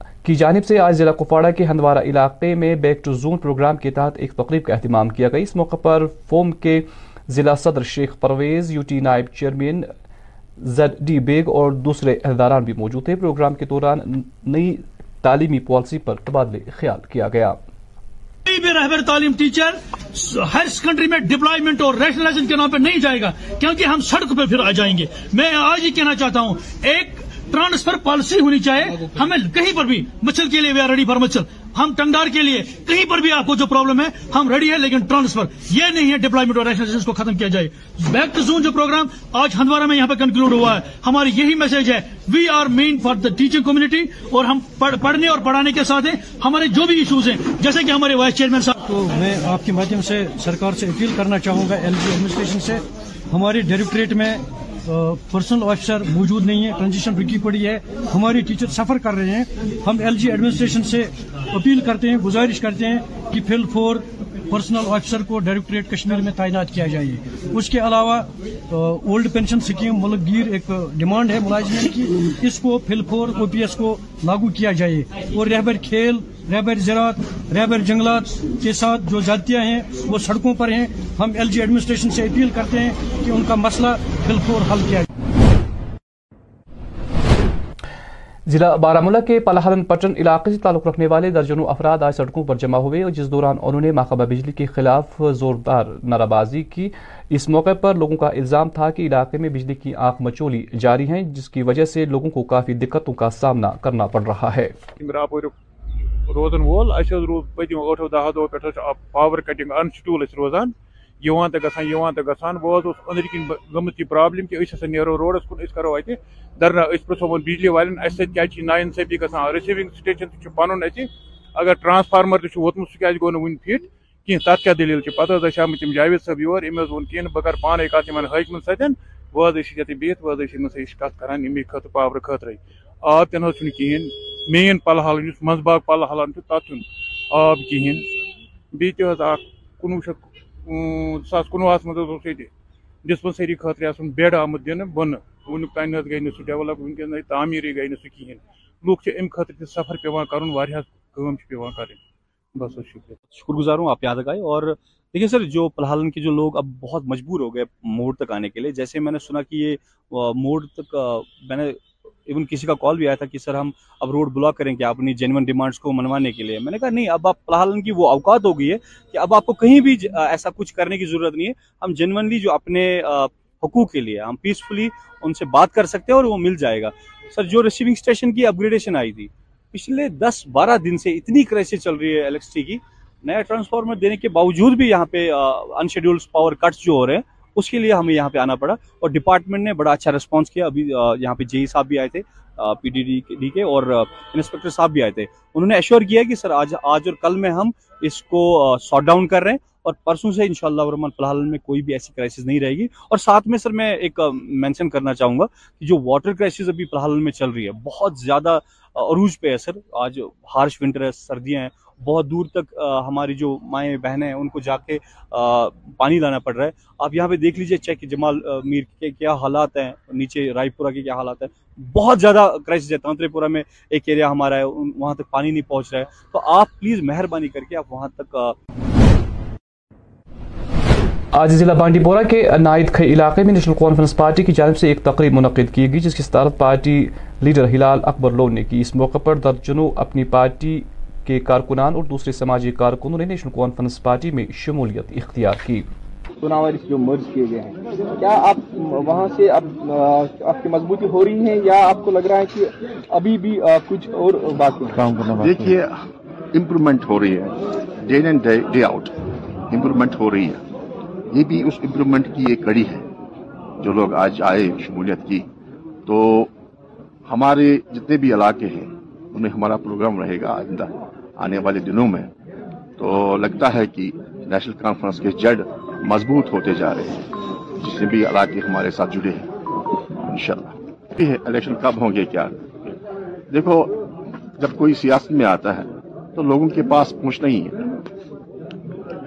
کی 0.25 0.33
جانب 0.39 0.65
سے 0.65 0.77
آج 0.79 0.95
ضلع 0.97 1.11
کپواڑہ 1.19 1.49
کے 1.57 1.65
ہندوارہ 1.65 1.99
علاقے 2.09 2.53
میں 2.63 2.73
بیک 2.81 3.03
ٹو 3.05 3.11
زون 3.21 3.37
پروگرام 3.45 3.77
کے 3.83 3.91
تحت 3.91 4.17
ایک 4.21 4.33
تقریب 4.37 4.63
کا 4.65 4.73
اہتمام 4.73 5.09
کیا 5.19 5.29
گیا 5.33 5.39
اس 5.41 5.55
موقع 5.55 5.75
پر 5.83 6.05
فوم 6.29 6.51
کے 6.65 6.79
ضلع 7.37 7.55
صدر 7.61 7.83
شیخ 7.93 8.13
پرویز 8.21 8.69
یو 8.71 8.81
ٹی 8.87 8.99
نائب 9.07 9.27
چیئرمین 9.39 9.81
زد 10.77 10.99
ڈی 11.07 11.17
بیگ 11.31 11.49
اور 11.53 11.71
دوسرے 11.87 12.15
اہداران 12.29 12.63
بھی 12.63 12.73
موجود 12.77 13.05
تھے 13.05 13.15
پروگرام 13.23 13.53
کے 13.59 13.65
دوران 13.73 13.99
نئی 14.55 14.75
تعلیمی 15.21 15.59
پالیسی 15.71 15.97
پر 16.09 16.15
تبادلے 16.25 16.59
خیال 16.77 16.99
کیا 17.13 17.27
گیا 17.33 17.51
میں 18.63 18.73
رہبر 18.73 19.01
تعلیم 19.07 19.31
ٹیچر 19.37 19.75
اور 20.41 21.95
کے 22.49 22.55
نام 22.55 22.75
نہیں 22.75 22.99
جائے 23.01 23.21
گا 23.21 23.31
کیونکہ 23.59 23.83
ہم 23.85 24.01
سڑک 24.11 24.33
پر 24.37 24.71
جائیں 24.77 24.97
گے 24.97 25.05
میں 25.41 25.51
آج 25.61 25.83
ہی 25.83 25.91
کہنا 25.95 26.15
چاہتا 26.19 26.39
ہوں 26.47 26.53
ایک 26.93 27.19
ٹرانسفر 27.51 27.95
پالیسی 28.03 28.39
ہونی 28.39 28.59
چاہیے 28.67 29.05
ہمیں 29.19 29.37
کہیں 29.53 29.71
پر 29.75 29.85
بھی 29.85 30.01
مچھل 30.23 30.49
کے 30.49 30.61
لیے 30.61 30.71
وی 30.73 30.79
آر 30.81 30.89
ریڈی 30.89 31.05
فار 31.05 31.15
مچھل 31.23 31.41
ہم 31.77 31.93
ٹنگار 31.97 32.27
کے 32.33 32.41
لیے 32.43 32.61
کہیں 32.87 33.03
پر 33.09 33.17
بھی 33.21 33.31
آپ 33.31 33.45
کو 33.47 33.55
جو 33.61 33.65
پرابلم 33.73 33.99
ہے 34.01 34.05
ہم 34.35 34.49
ریڈی 34.51 34.71
ہے 34.71 34.77
لیکن 34.85 35.05
ٹرانسفر 35.11 35.45
یہ 35.71 35.89
نہیں 35.95 36.11
ہے 36.11 36.17
ڈپلائمنٹ 36.27 36.57
اور 36.57 37.03
کو 37.05 37.13
ختم 37.21 37.37
کیا 37.37 37.47
جائے 37.55 37.67
بیک 38.11 38.33
ٹو 38.35 38.41
زون 38.49 38.63
جو 38.63 38.71
پروگرام 38.71 39.07
آج 39.43 39.55
ہندوارہ 39.59 39.85
میں 39.91 39.97
یہاں 39.97 40.07
پہ 40.07 40.15
کنکلوڈ 40.23 40.53
ہوا 40.53 40.75
ہے 40.77 40.95
ہماری 41.07 41.31
یہی 41.35 41.55
میسج 41.63 41.91
ہے 41.91 41.99
we 42.33 42.47
are 42.57 42.65
man 42.79 42.97
for 43.03 43.15
the 43.25 43.29
teaching 43.37 43.63
community 43.69 44.01
اور 44.31 44.45
ہم 44.45 44.59
پڑھنے 44.79 45.27
اور 45.35 45.39
پڑھانے 45.49 45.71
کے 45.79 45.83
ساتھ 45.93 46.07
ہیں 46.07 46.15
ہمارے 46.45 46.67
جو 46.79 46.85
بھی 46.87 46.97
ایشوز 46.99 47.29
ہیں 47.29 47.37
جیسے 47.61 47.83
کہ 47.83 47.91
ہمارے 47.91 48.15
وائس 48.23 48.35
چیئرمین 48.35 48.61
صاحب 48.69 48.87
تو 48.87 49.05
میں 49.19 49.35
آپ 49.53 49.65
کے 49.65 49.71
مادھیم 49.81 50.01
سے 50.11 50.25
سرکار 50.43 50.79
سے 50.79 50.85
اپیل 50.95 51.11
کرنا 51.17 51.39
چاہوں 51.49 51.69
گا 51.69 51.75
ایل 51.75 51.93
جی 52.03 52.11
ایڈمنسٹریشن 52.11 52.59
سے 52.69 52.77
ہماری 53.33 53.61
ڈائریکٹریٹ 53.71 54.13
میں 54.21 54.35
پرسنل 55.31 55.63
آفیسر 55.63 56.03
موجود 56.13 56.45
نہیں 56.45 56.65
ہے 56.65 56.71
ٹرانزیشن 56.77 57.15
رکی 57.21 57.37
پڑی 57.43 57.65
ہے 57.67 57.77
ہماری 58.13 58.41
ٹیچر 58.47 58.67
سفر 58.77 58.97
کر 59.03 59.13
رہے 59.15 59.35
ہیں 59.37 59.43
ہم 59.87 59.99
ایل 60.03 60.17
جی 60.17 60.31
ایڈمنسٹریشن 60.31 60.83
سے 60.91 61.01
اپیل 61.53 61.79
کرتے 61.85 62.09
ہیں 62.09 62.17
گزارش 62.23 62.59
کرتے 62.61 62.87
ہیں 62.87 62.99
کہ 63.33 63.41
فل 63.47 63.65
فور 63.73 63.95
پرسنل 64.51 64.85
آفیسر 64.95 65.21
کو 65.27 65.37
ڈائریکٹریٹ 65.39 65.89
کشمیر 65.89 66.21
میں 66.21 66.31
تعینات 66.35 66.71
کیا 66.73 66.85
جائے 66.93 67.49
اس 67.59 67.69
کے 67.69 67.79
علاوہ 67.87 68.17
اولڈ 68.77 69.27
پینشن 69.33 69.59
سکیم 69.67 69.99
ملک 70.01 70.25
گیر 70.27 70.47
ایک 70.57 70.69
ڈیمانڈ 71.03 71.31
ہے 71.31 71.37
ملازمین 71.45 71.87
کی 71.93 72.47
اس 72.47 72.59
کو 72.59 72.77
فل 72.87 73.03
فور 73.09 73.27
او 73.39 73.45
پی 73.53 73.61
ایس 73.65 73.75
کو 73.81 73.95
لاگو 74.29 74.47
کیا 74.57 74.71
جائے 74.81 75.01
اور 75.35 75.47
رہبر 75.53 75.77
کھیل 75.83 76.17
رہبر 76.53 76.79
زراعت 76.89 77.51
رہبر 77.57 77.81
جنگلات 77.91 78.33
کے 78.63 78.73
ساتھ 78.83 79.09
جو 79.11 79.19
جاتیاں 79.29 79.63
ہیں 79.65 79.79
وہ 80.07 80.17
سڑکوں 80.25 80.53
پر 80.63 80.71
ہیں 80.71 80.85
ہم 81.19 81.31
ایل 81.37 81.51
جی 81.51 81.59
ایڈمنسٹریشن 81.61 82.09
سے 82.19 82.23
اپیل 82.27 82.49
کرتے 82.55 82.79
ہیں 82.79 82.91
کہ 83.25 83.31
ان 83.31 83.43
کا 83.47 83.55
مسئلہ 83.67 83.95
فور 84.47 84.71
حل 84.71 84.81
کیا 84.89 84.99
جائے 85.01 85.10
ضلع 88.51 88.69
بارہ 88.83 89.19
کے 89.27 89.37
پلہارن 89.39 89.83
پٹن 89.89 90.13
علاقے 90.19 90.51
سے 90.51 90.57
تعلق 90.63 90.87
رکھنے 90.87 91.07
والے 91.11 91.29
درجنوں 91.31 91.65
افراد 91.69 92.01
آج 92.03 92.15
سڑکوں 92.15 92.43
پر 92.47 92.55
جمع 92.63 92.77
ہوئے 92.85 93.03
جس 93.17 93.29
دوران 93.31 93.57
انہوں 93.61 93.81
نے 93.81 93.91
ماقبہ 93.99 94.25
بجلی 94.29 94.51
کے 94.57 94.65
خلاف 94.75 95.21
زوردار 95.41 95.85
نعرہ 96.13 96.25
بازی 96.33 96.63
کی 96.73 96.87
اس 97.37 97.47
موقع 97.55 97.73
پر 97.81 97.95
لوگوں 98.01 98.17
کا 98.23 98.27
الزام 98.41 98.69
تھا 98.77 98.89
کہ 98.97 99.05
علاقے 99.07 99.37
میں 99.43 99.49
بجلی 99.55 99.75
کی 99.83 99.93
آنکھ 100.07 100.21
مچولی 100.27 100.63
جاری 100.85 101.07
ہیں 101.11 101.21
جس 101.35 101.49
کی 101.53 101.61
وجہ 101.69 101.85
سے 101.93 102.05
لوگوں 102.17 102.29
کو 102.37 102.43
کافی 102.53 102.73
دقتوں 102.85 103.13
کا 103.23 103.29
سامنا 103.39 103.71
کرنا 103.81 104.07
پڑ 104.15 104.21
رہا 104.27 104.55
ہے 104.55 104.67
وہ 111.29 111.47
تو 111.47 112.87
گن 113.75 113.87
گرابلم 114.11 114.45
روڈس 115.17 115.43
اس 115.63 115.71
کرو 115.73 115.95
در 116.59 116.73
ناس 116.73 117.05
پو 117.07 117.37
بجلی 117.37 117.67
والن 117.67 117.97
اتنے 118.05 118.61
ناینصی 118.65 119.19
گا 119.21 119.51
رسیوگ 119.51 119.89
سٹیشن 119.99 120.49
تنہر 120.55 121.73
ٹرانسفارم 121.81 122.37
تک 122.37 123.01
گونے 123.21 123.55
فٹ 123.65 123.83
کھین 124.25 124.39
تک 124.45 124.63
کیا 124.63 124.73
دل 124.77 124.99
پیسے 125.17 125.61
آم 125.61 125.73
جاوید 125.93 126.21
صاحب 126.25 126.39
یور 126.39 126.63
اماوی 126.63 126.95
ون 126.95 127.03
ٹین 127.11 127.27
بہت 127.33 127.47
کرانے 127.61 127.87
کتنے 127.91 128.27
حاجم 128.31 128.59
سین 128.65 128.93
بہت 129.33 129.55
وہ 130.21 130.35
سیش 130.73 130.95
کر 130.99 131.31
آب 133.11 133.29
تہن 133.31 134.07
مین 134.51 134.77
پل 134.85 134.99
حال 134.99 135.21
منباگ 135.41 135.79
پلہ 135.87 136.23
تب 136.35 136.53
آب 137.33 137.57
کل 137.69 139.13
کنوش 139.81 140.05
شیت 140.05 140.30
زٕ 140.65 141.25
ساس 141.29 141.47
کُنوُہَس 141.51 141.85
منٛز 141.85 141.97
حظ 141.97 142.09
اوس 142.09 142.25
ییٚتہِ 142.25 142.45
ڈِسپَنسٔری 143.09 143.55
خٲطرٕ 143.59 143.87
آسُن 143.89 144.09
بیٚڈ 144.17 144.33
آمُت 144.35 144.65
دِنہٕ 144.65 144.85
بۄنہٕ 144.95 145.19
وٕنیُک 145.47 145.69
تانۍ 145.75 145.95
حظ 145.97 146.05
گٔے 146.09 146.19
نہٕ 146.19 146.33
سُہ 146.37 146.43
ڈٮ۪ولَپ 146.47 146.79
وٕنکٮ۪ن 146.79 147.11
نَے 147.11 147.21
تعمیٖرٕے 147.29 147.73
گٔے 147.75 147.87
نہٕ 147.87 148.01
سُہ 148.01 148.09
کِہیٖنۍ 148.15 148.37
لُکھ 148.85 149.03
چھِ 149.03 149.11
اَمہِ 149.17 149.29
خٲطرٕ 149.31 149.57
تہِ 149.59 149.67
سفر 149.67 149.95
پیٚوان 150.03 150.25
کَرُن 150.31 150.49
واریاہ 150.55 150.81
کٲم 151.15 151.35
چھِ 151.35 151.47
پیٚوان 151.49 151.71
کَرٕنۍ 151.77 151.99
بس 152.59 152.77
حظ 152.77 152.85
شُکریہ 152.91 153.15
شکر 153.39 153.53
گزار 153.57 153.77
ہوں 153.79 153.89
آپ 153.91 154.03
یاد 154.03 154.15
آئے 154.27 154.39
اور 154.51 154.63
دیکھیے 155.13 155.27
سر 155.27 155.43
جو 155.55 155.67
پلحالن 155.69 156.11
کے 156.11 156.21
جو 156.21 156.31
لوگ 156.35 156.57
اب 156.57 156.65
بہت 156.81 157.03
مجبور 157.13 157.39
ہو 157.39 157.53
گئے 157.55 157.63
موڑ 157.97 158.13
تک 158.19 158.31
آنے 158.31 158.49
کے 158.49 158.59
لیے 158.59 158.71
جیسے 158.79 158.99
میں 158.99 159.11
نے 159.11 159.19
سنا 159.27 159.41
کہ 159.41 159.55
یہ 159.55 159.75
موڑ 160.35 160.61
تک 160.75 160.95
میں 161.49 161.57
نے 161.57 161.71
ایون 162.27 162.45
کسی 162.49 162.67
کا 162.67 162.73
کال 162.81 162.97
بھی 162.97 163.07
آیا 163.07 163.15
تھا 163.15 163.25
کہ 163.25 163.37
سر 163.37 163.55
ہم 163.55 163.69
اب 164.01 164.11
روڈ 164.11 164.31
بلاک 164.33 164.57
کریں 164.57 164.75
کہ 164.75 164.83
اپنی 164.83 165.13
جینون 165.21 165.45
کو 165.81 165.91
منوانے 165.93 166.31
کے 166.31 166.59
میں 166.59 166.71
نے 166.71 166.77
کہا 166.79 166.89
نہیں 166.89 167.07
اب 167.09 167.27
آپ 167.27 167.37
فلحال 167.45 167.81
کی 167.81 167.91
وہ 167.97 168.09
اوقات 168.09 168.45
ہو 168.45 168.57
گئی 168.59 168.71
ہے 168.71 168.77
کہ 169.11 169.17
اب 169.17 169.33
آپ 169.33 169.45
کو 169.45 169.53
کہیں 169.63 169.79
بھی 169.87 169.97
ایسا 170.29 170.49
کچھ 170.55 170.73
کرنے 170.73 170.97
کی 170.97 171.05
ضرورت 171.11 171.35
نہیں 171.35 171.47
ہے 171.47 171.53
ہم 171.83 171.93
جینونلی 172.01 172.39
جو 172.39 172.51
اپنے 172.53 172.83
حقوق 173.63 173.91
کے 173.91 174.01
لیے 174.01 174.19
ہم 174.19 174.35
پیسفلی 174.41 174.87
ان 175.23 175.33
سے 175.39 175.45
بات 175.53 175.71
کر 175.73 175.85
سکتے 175.85 176.11
ہیں 176.11 176.15
اور 176.17 176.25
وہ 176.25 176.37
مل 176.37 176.55
جائے 176.59 176.81
گا 176.81 176.89
سر 177.35 177.43
جو 177.47 177.63
ریسیونگ 177.63 177.91
اسٹیشن 177.97 178.33
کی 178.33 178.45
اپ 178.47 178.59
گریڈیشن 178.59 178.95
آئی 178.95 179.11
تھی 179.17 179.27
پچھلے 179.71 180.07
دس 180.21 180.41
بارہ 180.51 180.77
دن 180.85 180.97
سے 180.97 181.11
اتنی 181.17 181.43
کرائسس 181.49 181.83
چل 181.83 181.95
رہی 181.95 182.15
ہے 182.15 182.25
الیکٹرسٹی 182.27 182.63
کی 182.63 182.77
نیا 183.25 183.41
ٹرانسفارمر 183.41 183.95
دینے 183.95 184.15
کے 184.17 184.29
باوجود 184.37 184.77
بھی 184.77 184.89
یہاں 184.89 185.05
پہ 185.11 185.29
ان 185.31 185.87
پاور 186.31 186.53
کٹس 186.61 186.79
جو 186.83 186.93
ہو 186.93 187.05
رہے 187.07 187.15
ہیں 187.15 187.29
اس 187.57 187.69
کے 187.69 187.79
لیے 187.79 187.93
ہمیں 187.93 188.13
یہاں 188.13 188.29
پہ 188.29 188.37
آنا 188.39 188.55
پڑا 188.55 188.73
اور 189.01 189.09
ڈپارٹمنٹ 189.09 189.63
نے 189.65 189.73
بڑا 189.81 189.91
اچھا 189.91 190.11
رسپانس 190.11 190.49
کیا 190.51 190.65
ابھی 190.65 190.87
یہاں 190.91 191.35
پہ 191.35 191.43
جے 191.53 191.63
آئے 191.99 192.07
تھے 192.09 192.21
پی 192.81 192.89
ڈی 192.95 193.03
ڈی 193.03 193.19
ڈی 193.39 193.49
کے 193.49 193.63
اور 193.63 193.83
انسپیکٹر 193.91 194.69
صاحب 194.69 194.91
بھی 194.91 195.01
آئے 195.01 195.11
تھے 195.11 195.23
انہوں 195.53 195.67
نے 195.67 195.75
ایشور 195.75 196.01
کیا 196.09 196.23
کہ 196.29 196.35
سر 196.35 196.49
آج 196.51 196.73
آج 196.83 197.07
اور 197.09 197.15
کل 197.21 197.35
میں 197.41 197.49
ہم 197.51 197.69
اس 198.09 198.21
کو 198.23 198.41
سارٹ 198.89 199.03
ڈاؤن 199.05 199.27
کر 199.27 199.43
رہے 199.43 199.51
ہیں 199.51 199.57
اور 199.89 199.93
پرسوں 200.05 200.31
سے 200.31 200.43
انشاءاللہ 200.45 200.81
شاء 200.81 200.91
اللہ 200.97 201.07
الحال 201.29 201.43
میں 201.49 201.59
کوئی 201.65 201.81
بھی 201.81 201.93
ایسی 201.93 202.13
کرائسس 202.15 202.45
نہیں 202.45 202.59
رہے 202.59 202.75
گی 202.77 202.83
اور 203.09 203.17
ساتھ 203.17 203.47
میں 203.47 203.57
سر 203.57 203.71
میں 203.79 203.93
ایک 203.95 204.19
مینشن 204.43 204.89
کرنا 204.89 205.13
چاہوں 205.13 205.39
گا 205.39 205.45
کہ 205.79 205.85
جو 205.85 205.97
واٹر 206.03 206.33
کرائسس 206.33 206.69
ابھی 206.69 206.85
فی 206.91 207.19
میں 207.23 207.31
چل 207.31 207.49
رہی 207.49 207.65
ہے 207.67 207.71
بہت 207.83 208.17
زیادہ 208.25 208.57
عروج 209.09 209.39
پہ 209.39 209.51
ہے 209.51 209.57
سر 209.57 209.77
آج 210.03 210.19
ہارش 210.55 210.81
ونٹر 210.81 211.05
ہے 211.05 211.11
سردیاں 211.11 211.61
ہیں 211.61 211.69
بہت 212.03 212.29
دور 212.31 212.45
تک 212.53 212.73
ہماری 213.07 213.33
جو 213.37 213.57
مائیں 213.71 213.95
بہنیں 214.03 214.25
ہیں 214.27 214.33
ان 214.33 214.47
کو 214.49 214.59
جا 214.65 214.77
کے 214.77 214.97
پانی 215.97 216.19
لانا 216.19 216.39
پڑ 216.39 216.55
رہا 216.55 216.65
ہے 216.65 216.71
آپ 217.05 217.13
یہاں 217.15 217.27
پہ 217.27 217.35
دیکھ 217.37 217.59
لیجئے 217.59 217.77
چیک 217.87 218.09
جمال 218.11 218.39
میر 218.63 218.83
کے 218.99 219.11
کیا 219.11 219.33
حالات 219.43 219.77
ہیں 219.77 219.91
نیچے 220.13 220.49
رائے 220.55 220.69
پورا 220.77 221.31
پورا 223.31 223.47
میں 223.47 223.61
ایک 223.89 224.09
ایریا 224.09 224.29
ہمارا 224.31 224.55
ہے 224.55 224.59
ہے 224.59 224.89
وہاں 224.97 225.13
تک 225.15 225.29
پانی 225.31 225.51
نہیں 225.51 225.69
پہنچ 225.69 225.93
رہا 225.93 225.99
تو 226.33 226.39
آپ 226.53 226.67
پلیز 226.79 227.01
مہربانی 227.09 227.47
کر 227.47 227.59
کے 227.69 227.75
آپ 227.77 227.91
وہاں 227.93 228.07
تک 228.15 228.35
آج 231.41 231.51
ضلع 231.55 231.73
بانڈی 231.79 231.99
پورہ 232.03 232.23
کے 232.29 232.41
نائد 232.59 232.91
کھئی 232.93 233.11
علاقے 233.13 233.43
میں 233.43 233.53
نیشنل 233.53 233.73
کانفرنس 233.79 234.15
پارٹی 234.17 234.43
کی 234.43 234.51
جانب 234.55 234.77
سے 234.77 234.87
ایک 234.87 235.03
تقریب 235.03 235.33
منعقد 235.33 235.73
کی 235.75 235.91
گئی 235.91 235.99
جس 235.99 236.15
کی 236.15 236.23
صدارت 236.23 236.57
پارٹی 236.57 237.03
لیڈر 237.41 237.67
ہلال 237.75 237.99
اکبر 238.13 238.31
لون 238.41 238.55
نے 238.55 238.63
کی 238.63 238.81
اس 238.81 238.95
موقع 238.95 239.17
پر 239.23 239.39
درجنوں 239.45 239.89
اپنی 240.05 240.23
پارٹی 240.35 240.79
کے 241.25 241.39
کارکنان 241.47 241.95
اور 241.95 242.03
دوسرے 242.11 242.31
سماجی 242.33 242.71
کارکنوں 242.77 243.17
نے 243.17 243.25
نیشنل 243.25 243.51
کانفرنس 243.55 244.01
پارٹی 244.03 244.31
میں 244.37 244.45
شمولیت 244.63 245.11
اختیار 245.23 245.65
کی 245.65 245.81
جو 246.89 246.97
مرض 246.97 247.23
کیے 247.33 247.43
گئے 247.49 247.59
ہیں 247.59 248.15
کیا 248.19 248.29
آپ 248.49 248.57
وہاں 249.07 249.27
سے 249.35 249.49
آپ 249.51 250.65
مضبوطی 250.75 251.05
ہو 251.13 251.23
رہی 251.25 251.45
ہے 251.49 251.55
یا 251.63 251.73
آپ 251.89 252.03
کو 252.05 252.11
لگ 252.11 252.25
رہا 252.29 252.37
ہے 252.37 252.45
کہ 252.53 252.65
ابھی 253.19 253.37
بھی 253.43 253.59
کچھ 253.87 254.09
اور 254.21 254.33
بات 254.57 254.79
دیکھیے 255.43 255.81
امپرومنٹ 255.81 257.05
ہو 257.09 257.19
رہی 257.19 257.37
ہے 257.41 258.81
آؤٹ 258.83 259.09
امپرومنٹ 259.49 260.19
ہو 260.19 260.31
رہی 260.31 260.47
ہے 260.47 260.79
یہ 261.33 261.43
بھی 261.51 261.61
اس 261.67 261.73
امپرومنٹ 261.85 262.27
کی 262.35 262.45
ایک 262.49 262.63
کڑی 262.65 262.83
ہے 262.91 262.97
جو 263.83 263.93
لوگ 263.99 264.13
آج 264.23 264.41
آئے 264.45 264.67
شمولیت 264.85 265.19
کی 265.27 265.39
تو 266.07 266.23
ہمارے 267.31 267.75
جتنے 267.93 268.17
بھی 268.25 268.33
علاقے 268.33 268.67
ہیں 268.73 268.85
انہیں 269.33 269.51
ہمارا 269.53 269.75
پروگرام 269.83 270.19
رہے 270.21 270.39
گا 270.41 270.53
آئندہ 270.53 270.85
آنے 271.45 271.57
والے 271.65 271.79
دنوں 271.89 272.07
میں 272.13 272.21
تو 272.97 273.35
لگتا 273.43 273.73
ہے 273.73 273.85
کہ 273.95 274.09
نیشنل 274.51 274.73
کانفرنس 274.81 275.19
کے 275.21 275.31
جڑ 275.41 275.55
مضبوط 276.11 276.51
ہوتے 276.53 276.73
جا 276.79 276.93
رہے 276.95 277.09
ہیں 277.15 277.23
جس 277.85 278.01
نے 278.01 278.07
بھی 278.09 278.25
علاقے 278.25 278.59
ہمارے 278.67 278.91
ساتھ 278.97 279.15
جڑے 279.17 279.31
ہیں 279.37 279.47
ان 280.29 280.37
شاء 280.45 280.53
اللہ 280.57 281.37
الیکشن 281.47 281.75
کب 281.81 282.01
ہوں 282.01 282.13
گے 282.15 282.25
کیا 282.31 282.47
دیکھو 283.53 283.83
جب 284.61 284.75
کوئی 284.77 284.93
سیاست 285.01 285.31
میں 285.39 285.45
آتا 285.45 285.77
ہے 285.77 285.83
تو 286.35 286.41
لوگوں 286.51 286.67
کے 286.75 286.81
پاس 286.91 287.13
پہنچ 287.21 287.43
ہی 287.43 287.61
ہے 287.65 287.89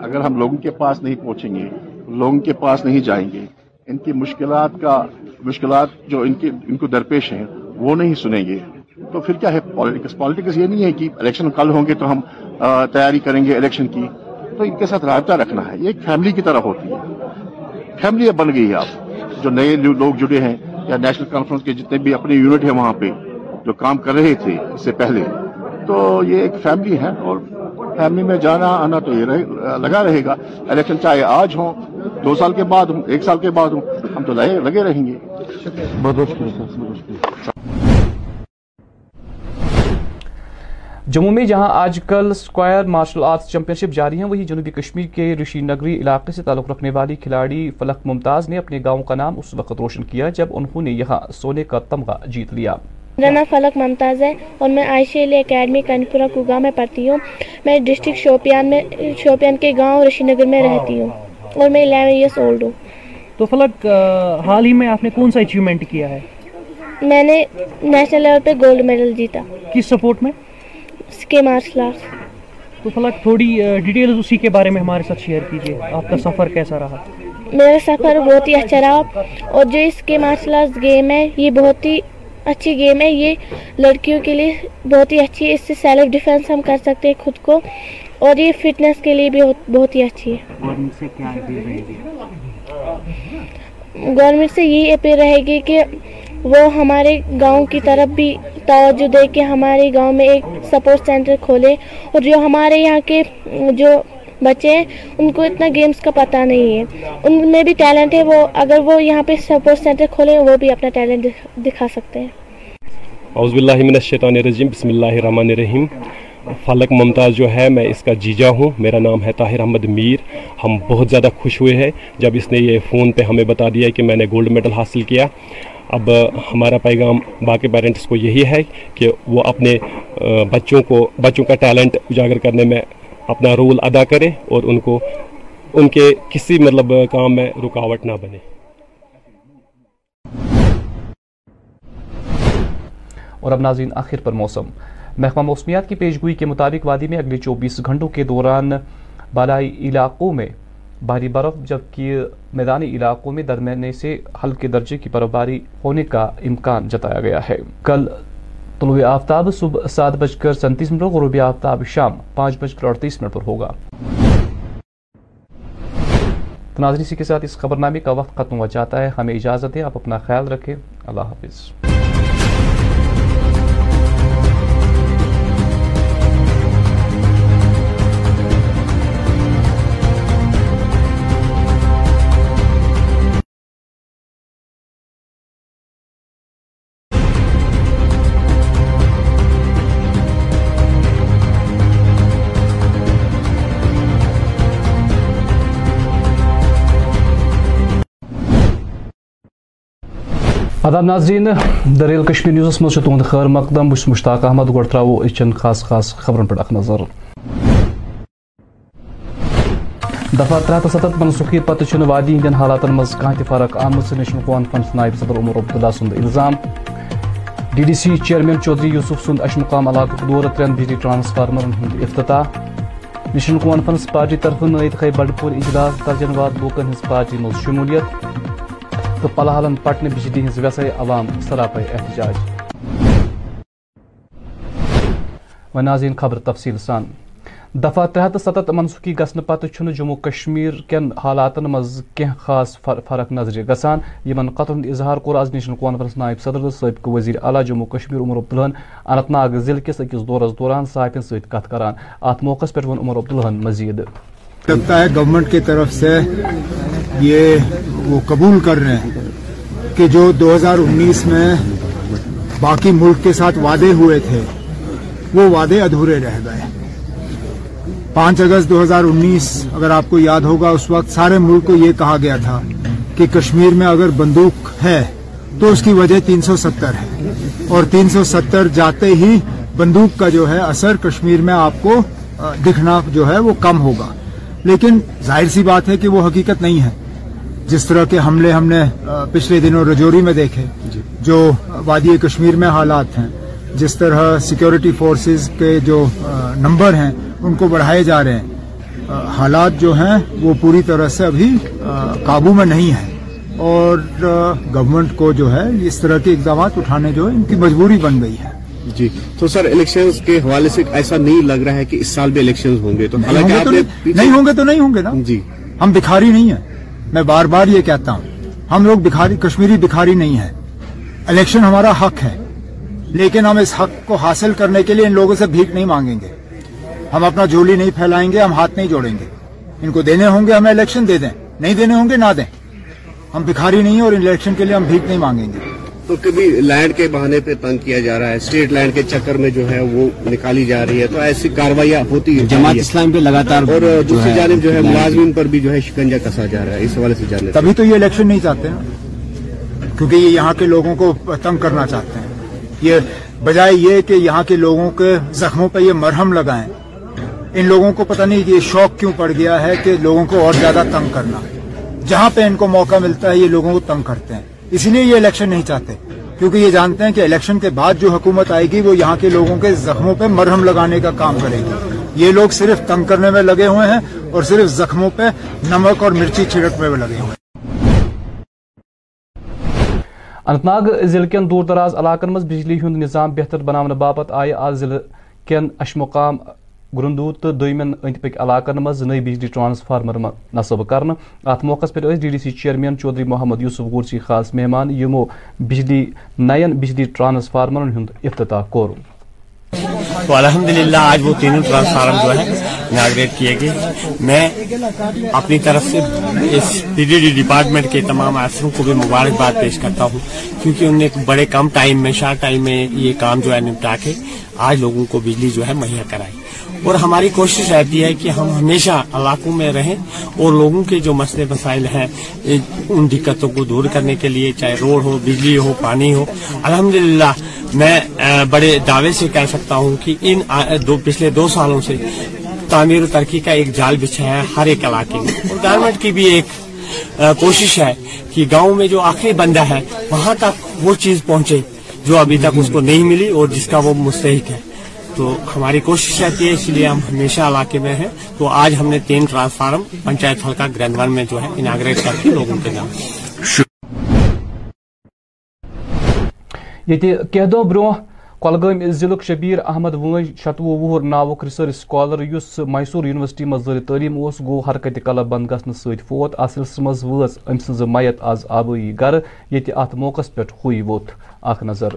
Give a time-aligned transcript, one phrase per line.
[0.05, 1.69] اگر ہم لوگوں کے پاس نہیں پہنچیں گے
[2.23, 3.45] لوگوں کے پاس نہیں جائیں گے
[3.91, 5.03] ان کی مشکلات کا
[5.47, 7.45] مشکلات جو ان کے ان کو درپیش ہیں
[7.85, 8.59] وہ نہیں سنیں گے
[9.13, 12.11] تو پھر کیا ہے پالیٹکس پالیٹکس یہ نہیں ہے کہ الیکشن کل ہوں گے تو
[12.11, 12.21] ہم
[12.93, 14.07] تیاری کریں گے الیکشن کی
[14.59, 18.31] تو ان کے ساتھ رابطہ رکھنا ہے یہ ایک فیملی کی طرح ہوتی ہے فیملی
[18.37, 20.55] بن گئی ہے آپ جو نئے لوگ جڑے ہیں
[20.89, 23.11] یا نیشنل کانفرنس کے جتنے بھی اپنے یونٹ ہیں وہاں پہ
[23.67, 25.25] جو کام کر رہے تھے اس سے پہلے
[25.87, 27.37] تو یہ ایک فیملی ہے اور
[27.97, 29.25] فیملی میں جانا آنا تو یہ
[29.87, 30.35] لگا رہے گا
[30.69, 33.81] الیکشن چاہے آج ہوں دو سال کے بعد ہوں ایک سال کے بعد ہوں
[34.17, 37.73] ہم تو لگے رہیں گے بہت بہت شکریہ
[41.13, 42.31] جموں میں جہاں آج کل
[42.91, 46.71] مارشل آرٹس چیمپئن شپ جاری ہیں وہی جنوبی کشمیر کے رشی نگری علاقے سے تعلق
[46.71, 50.55] رکھنے والی کھلاڑی فلک ممتاز نے اپنے گاؤں کا نام اس وقت روشن کیا جب
[50.57, 52.75] انہوں نے یہاں سونے کا تمغہ جیت لیا
[53.19, 57.09] میرا نام فلک ممتاز ہے اور میں آئی علی اکیڈمی کنپورا اکیڈمی کنپورہ میں پڑھتی
[57.09, 57.19] ہوں
[57.65, 58.81] میں ڈسٹرکٹ شوپیان میں
[59.25, 61.09] شوپیان کے گاؤں رشی نگر میں رہتی ہوں
[61.55, 62.71] اور میں الیون ایئرس اولڈ ہوں
[63.37, 63.87] تو فلک
[64.47, 65.43] حال ہی میں آپ نے کون سا
[65.91, 66.19] کیا ہے
[67.03, 67.43] میں نے
[67.83, 69.39] نیشنل لیول پر گولڈ میڈل جیتا
[69.75, 70.31] کس سپورٹ میں
[71.19, 72.03] اس کے مارشلس
[72.83, 73.47] تو فلک تھوڑی
[73.85, 76.97] ڈیٹیلز اسی کے بارے میں ہمارے ساتھ شیئر کیجیے آپ کا سفر کیسا رہا
[77.53, 81.51] میرا سفر بہت ہی اچھا رہا اور جو اس کے مارشل آرٹس گیم ہے یہ
[81.59, 81.99] بہت ہی
[82.53, 83.53] اچھی گیم ہے یہ
[83.85, 84.53] لڑکیوں کے لیے
[84.93, 87.61] بہت ہی اچھی ہے اس سے سیلف ڈیفینس ہم کر سکتے ہیں خود کو
[88.27, 90.53] اور یہ فٹنس کے لیے بھی بہت ہی اچھی ہے
[93.95, 95.83] گورنمنٹ سے یہی اپیل رہے گی کہ
[96.43, 98.35] وہ ہمارے گاؤں کی طرف بھی
[98.67, 101.75] توجہ دے کے ہمارے گاؤں میں ایک سپورٹ سینٹر کھولے
[102.13, 103.23] اور جو ہمارے یہاں کے
[103.77, 103.89] جو
[104.43, 104.85] بچے ہیں
[105.19, 108.79] ان کو اتنا گیمز کا پتہ نہیں ہے ان میں بھی ٹیلنٹ ہے وہ اگر
[108.85, 111.27] وہ یہاں پہ سپورٹ سینٹر وہ بھی اپنا ٹیلنٹ
[111.67, 112.43] دکھا سکتے ہیں
[113.35, 115.87] اعوذ باللہ من الشیطان الرجیم بسم اللہ الرحمن الرحیم
[116.65, 120.23] فلک ممتاز جو ہے میں اس کا جیجا ہوں میرا نام ہے طاہر احمد میر
[120.65, 121.91] ہم بہت زیادہ خوش ہوئے ہیں
[122.25, 125.03] جب اس نے یہ فون پہ ہمیں بتا دیا کہ میں نے گولڈ میڈل حاصل
[125.13, 125.27] کیا
[125.93, 126.09] اب
[126.53, 128.63] ہمارا پیغام باقی پیرنٹس کو یہی ہے
[128.95, 129.77] کہ وہ اپنے
[130.53, 132.81] بچوں کو بچوں کا ٹیلنٹ اجاگر کرنے میں
[133.29, 134.99] اپنا رول ادا کرے اور ان کو
[135.73, 138.39] ان کے کسی مطلب کام میں رکاوٹ نہ بنے
[143.41, 144.69] اور اب ناظرین آخر پر موسم
[145.23, 148.71] محکمہ موسمیات کی پیشگوئی کے مطابق وادی میں اگلے چوبیس گھنٹوں کے دوران
[149.35, 150.47] بالائی علاقوں میں
[151.07, 152.21] بھاری برف جبکہ
[152.59, 157.41] میدانی علاقوں میں درمیانے سے ہلکے درجے کی برف باری ہونے کا امکان جتایا گیا
[157.49, 158.07] ہے کل
[158.81, 163.33] طلوع آفتاب صبح سات بج کر سنتیس منٹ آفتاب شام پانچ بج کر اڑتیس منٹ
[163.35, 163.71] پر ہوگا
[167.19, 170.19] کے ساتھ اس خبرنامے کا وقت ختم ہو جاتا ہے ہمیں اجازت ہے آپ اپنا
[170.27, 170.75] خیال رکھیں
[171.07, 171.71] اللہ حافظ
[200.87, 201.49] آداب ناظرین
[201.99, 206.47] دریل کشمیر نیوزس مز تہد خیر مقدم بس مشتاق احمد ترو اچن خاص خاص خبرن
[206.61, 207.05] اخ نظر
[210.39, 214.95] دفاع ہتھ ستھ منسوخی پتہ وادی ہند حالات مز کان تہ فرق آمت نیشنل کانفرنس
[214.95, 216.55] نائب صدر عمر عبد اللہ الزام
[217.75, 221.71] D D C chairman Chaudhary Yousuf اش Ashmuqam علاقہ دور ترین بجلی ٹرانسفارمرن
[222.09, 222.61] افتتاح
[223.35, 228.53] نیشنل کانفرنس پارٹی طرف نئی بڑ پور اجلاس واد لوکن ہز پارٹی مز شمولیت
[229.25, 232.37] تو پلہلن پٹنہ بجلی ہز ویسائی عوام سلاپے احتجاج
[235.75, 237.05] و ناظرین خبر تفصیل سان
[237.85, 239.67] دفعہ ترے ہتھ ستتھ منسوخی گھن پتہ
[239.99, 242.77] جموں کشمیر کن حالاتن مز کی خاص
[243.09, 243.99] فرق نظر گسان
[244.31, 248.21] یمن ہند اظہار کور آز نیشنل کانفرنس نائب صدر تو ثابقہ وزیر اعلیٰ جموں کشمیر
[248.27, 251.95] عمر عبد اننت ناگ ضلع کس اکس دورس دوران ساقت ست کران
[252.31, 254.05] ات موقع پہ ون عمر الحن مزید
[254.69, 256.19] لگتا ہے گورنمنٹ کی طرف سے
[257.21, 257.57] یہ
[258.09, 259.25] وہ قبول کر رہے ہیں
[259.97, 261.49] کہ جو دو ہزار انیس میں
[262.61, 264.41] باقی ملک کے ساتھ وعدے ہوئے تھے
[265.35, 266.61] وہ وعدے ادھورے رہ گئے
[268.15, 271.75] پانچ اگست دو ہزار انیس اگر آپ کو یاد ہوگا اس وقت سارے ملک کو
[271.85, 272.61] یہ کہا گیا تھا
[273.17, 275.01] کہ کشمیر میں اگر بندوق ہے
[275.61, 277.33] تو اس کی وجہ تین سو ستر ہے
[277.75, 279.37] اور تین سو ستر جاتے ہی
[279.77, 282.01] بندوق کا جو ہے اثر کشمیر میں آپ کو
[282.67, 284.13] دکھنا جو ہے وہ کم ہوگا
[284.65, 286.91] لیکن ظاہر سی بات ہے کہ وہ حقیقت نہیں ہے
[287.69, 288.83] جس طرح کے حملے ہم نے
[289.33, 291.37] پچھلے دنوں رجوری میں دیکھے جی۔ جو
[291.85, 293.27] وادی کشمیر میں حالات ہیں
[293.81, 296.05] جس طرح سیکیورٹی فورسز کے جو
[296.67, 297.11] نمبر ہیں
[297.45, 301.51] ان کو بڑھائے جا رہے ہیں حالات جو ہیں وہ پوری طرح سے ابھی
[302.27, 303.13] قابو میں نہیں ہیں
[303.71, 307.97] اور گورنمنٹ کو جو ہے اس طرح کے اقدامات اٹھانے جو ہے ان کی مجبوری
[308.03, 308.51] بن گئی ہے
[308.97, 309.09] جی
[309.41, 312.41] تو سر الیکشن کے حوالے سے ایسا نہیں لگ رہا ہے کہ اس سال بھی
[312.41, 313.43] الیکشن ہوں گے تو نہیں
[314.31, 315.41] ہوں گے تو نہیں ہوں گے نا جی
[315.81, 316.61] ہم بکھاری نہیں ہیں
[317.13, 320.51] میں بار بار یہ کہتا ہوں ہم لوگ بکھاری کشمیری بکھاری نہیں ہیں
[321.33, 322.37] الیکشن ہمارا حق ہے
[323.21, 326.19] لیکن ہم اس حق کو حاصل کرنے کے لیے ان لوگوں سے بھیک نہیں مانگیں
[326.21, 326.33] گے
[327.13, 329.25] ہم اپنا جھولی نہیں پھیلائیں گے ہم ہاتھ نہیں جوڑیں گے
[329.83, 332.45] ان کو دینے ہوں گے ہمیں الیکشن دے دیں نہیں دینے ہوں گے نہ دیں
[333.35, 335.73] ہم بکھاری نہیں ہیں اور الیکشن کے لیے ہم بھیک نہیں مانگیں گے
[336.09, 339.37] تو کبھی لینڈ کے بہانے پہ تنگ کیا جا رہا ہے اسٹیٹ لینڈ کے چکر
[339.45, 343.13] میں جو ہے وہ نکالی جا رہی ہے تو ایسی کاروائیاں ہوتی ہیں جماعت اسلام
[343.13, 346.65] پہ لگاتار اور دوسری جانب جو ہے ملازمین پر بھی جو ہے شکنجا کسا جا
[346.65, 350.53] رہا ہے اس حوالے سے تبھی تو یہ الیکشن نہیں چاہتے ہیں کیونکہ یہ یہاں
[350.59, 351.13] کے لوگوں کو
[351.43, 352.99] تنگ کرنا چاہتے ہیں یہ
[353.45, 356.65] بجائے یہ کہ یہاں کے لوگوں کے زخموں پہ یہ مرہم لگائیں
[357.55, 360.55] ان لوگوں کو پتہ نہیں یہ شوق کیوں پڑ گیا ہے کہ لوگوں کو اور
[360.61, 361.41] زیادہ تنگ کرنا
[362.09, 364.43] جہاں پہ ان کو موقع ملتا ہے یہ لوگوں کو تنگ کرتے ہیں
[364.77, 365.95] اسی لیے یہ الیکشن نہیں چاہتے
[366.39, 369.29] کیونکہ یہ جانتے ہیں کہ الیکشن کے بعد جو حکومت آئے گی وہ یہاں کے
[369.31, 373.31] لوگوں کے زخموں پہ مرہم لگانے کا کام کرے گی یہ لوگ صرف تنگ کرنے
[373.37, 373.99] میں لگے ہوئے ہیں
[374.33, 375.29] اور صرف زخموں پہ
[375.71, 378.09] نمک اور مرچی چھڑکنے میں لگے ہوئے ہیں
[380.55, 384.85] انتناگ ضلع کے دور دراز علاقن مز بجلی ہند نظام بہتر بنانے باپت آئے آج
[385.49, 386.37] کے اشمقام
[386.95, 387.31] تو
[388.23, 390.17] پک علاقن مز نئی بجلی ٹرانسفارمر
[390.55, 391.03] نصب کر
[391.53, 394.93] ات موقع پہ D D C chairman Chaudhary Mohammad Yousuf Ghorsi خاص مہمان
[395.69, 398.89] نین بجلی ٹرانسفارمرن افتتاح کور
[400.35, 403.93] الحمد للہ آج وہ تینوں ٹرانسفارم جو ہے کیے گئے
[404.27, 404.47] میں
[405.39, 406.01] اپنی طرف سے
[406.57, 410.19] اس پی ڈی ڈی ڈپارٹمنٹ کے تمام افسروں کو بھی مبارکباد پیش کرتا ہوں
[410.63, 413.61] کیونکہ انہوں نے بڑے کم ٹائم میں شارٹ ٹائم میں یہ کام جو ہے
[414.05, 414.13] کے
[414.71, 416.43] آج لوگوں کو بجلی جو ہے مہیا کرائی
[416.89, 419.95] اور ہماری کوشش رہتی ہے کہ ہم ہمیشہ علاقوں میں رہیں
[420.43, 422.07] اور لوگوں کے جو مسئلے مسائل ہیں
[422.97, 426.25] ان دقتوں کو دور کرنے کے لیے چاہے روڈ ہو بجلی ہو پانی ہو
[426.63, 427.33] الحمدللہ
[427.83, 428.01] میں
[428.51, 430.41] بڑے دعوے سے کہہ سکتا ہوں کہ ان
[431.05, 431.97] پچھلے دو سالوں سے
[432.71, 436.13] تعمیر و ترقی کا ایک جال بچھا ہے ہر ایک علاقے میں اور گورنمنٹ کی
[436.19, 437.93] بھی ایک کوشش ہے
[438.35, 441.61] کہ گاؤں میں جو آخری بندہ ہے وہاں تک وہ چیز پہنچے
[442.07, 444.59] جو ابھی تک اس کو نہیں ملی اور جس کا وہ مستحق ہے
[445.17, 448.07] تو ہماری کوشش رہتی ہے اس لیے ہم ہمیشہ علاقے میں ہیں
[448.39, 452.31] تو آج ہم نے تین ٹرانسفارم پنچایت حلقہ گرندوان میں جو ہے اناگریٹ کر کے
[452.31, 452.89] لوگوں کے نام
[456.93, 456.97] یہ
[457.33, 457.91] کی دو برو
[458.47, 463.81] کلگام ضلع شبیر احمد وج شتوہ وہر ناوک ریسرچ سکالر اس میسور یونیورسٹی مز زر
[463.89, 467.83] تعلیم اس گو حرکت کلب بند گھن ست فوت ات سلسلے مز وز ام سز
[467.97, 469.19] میت آز آبٲیی گر
[469.51, 471.11] یہ ات موقع پہ ہوئی ووت
[471.53, 471.95] اخ نظر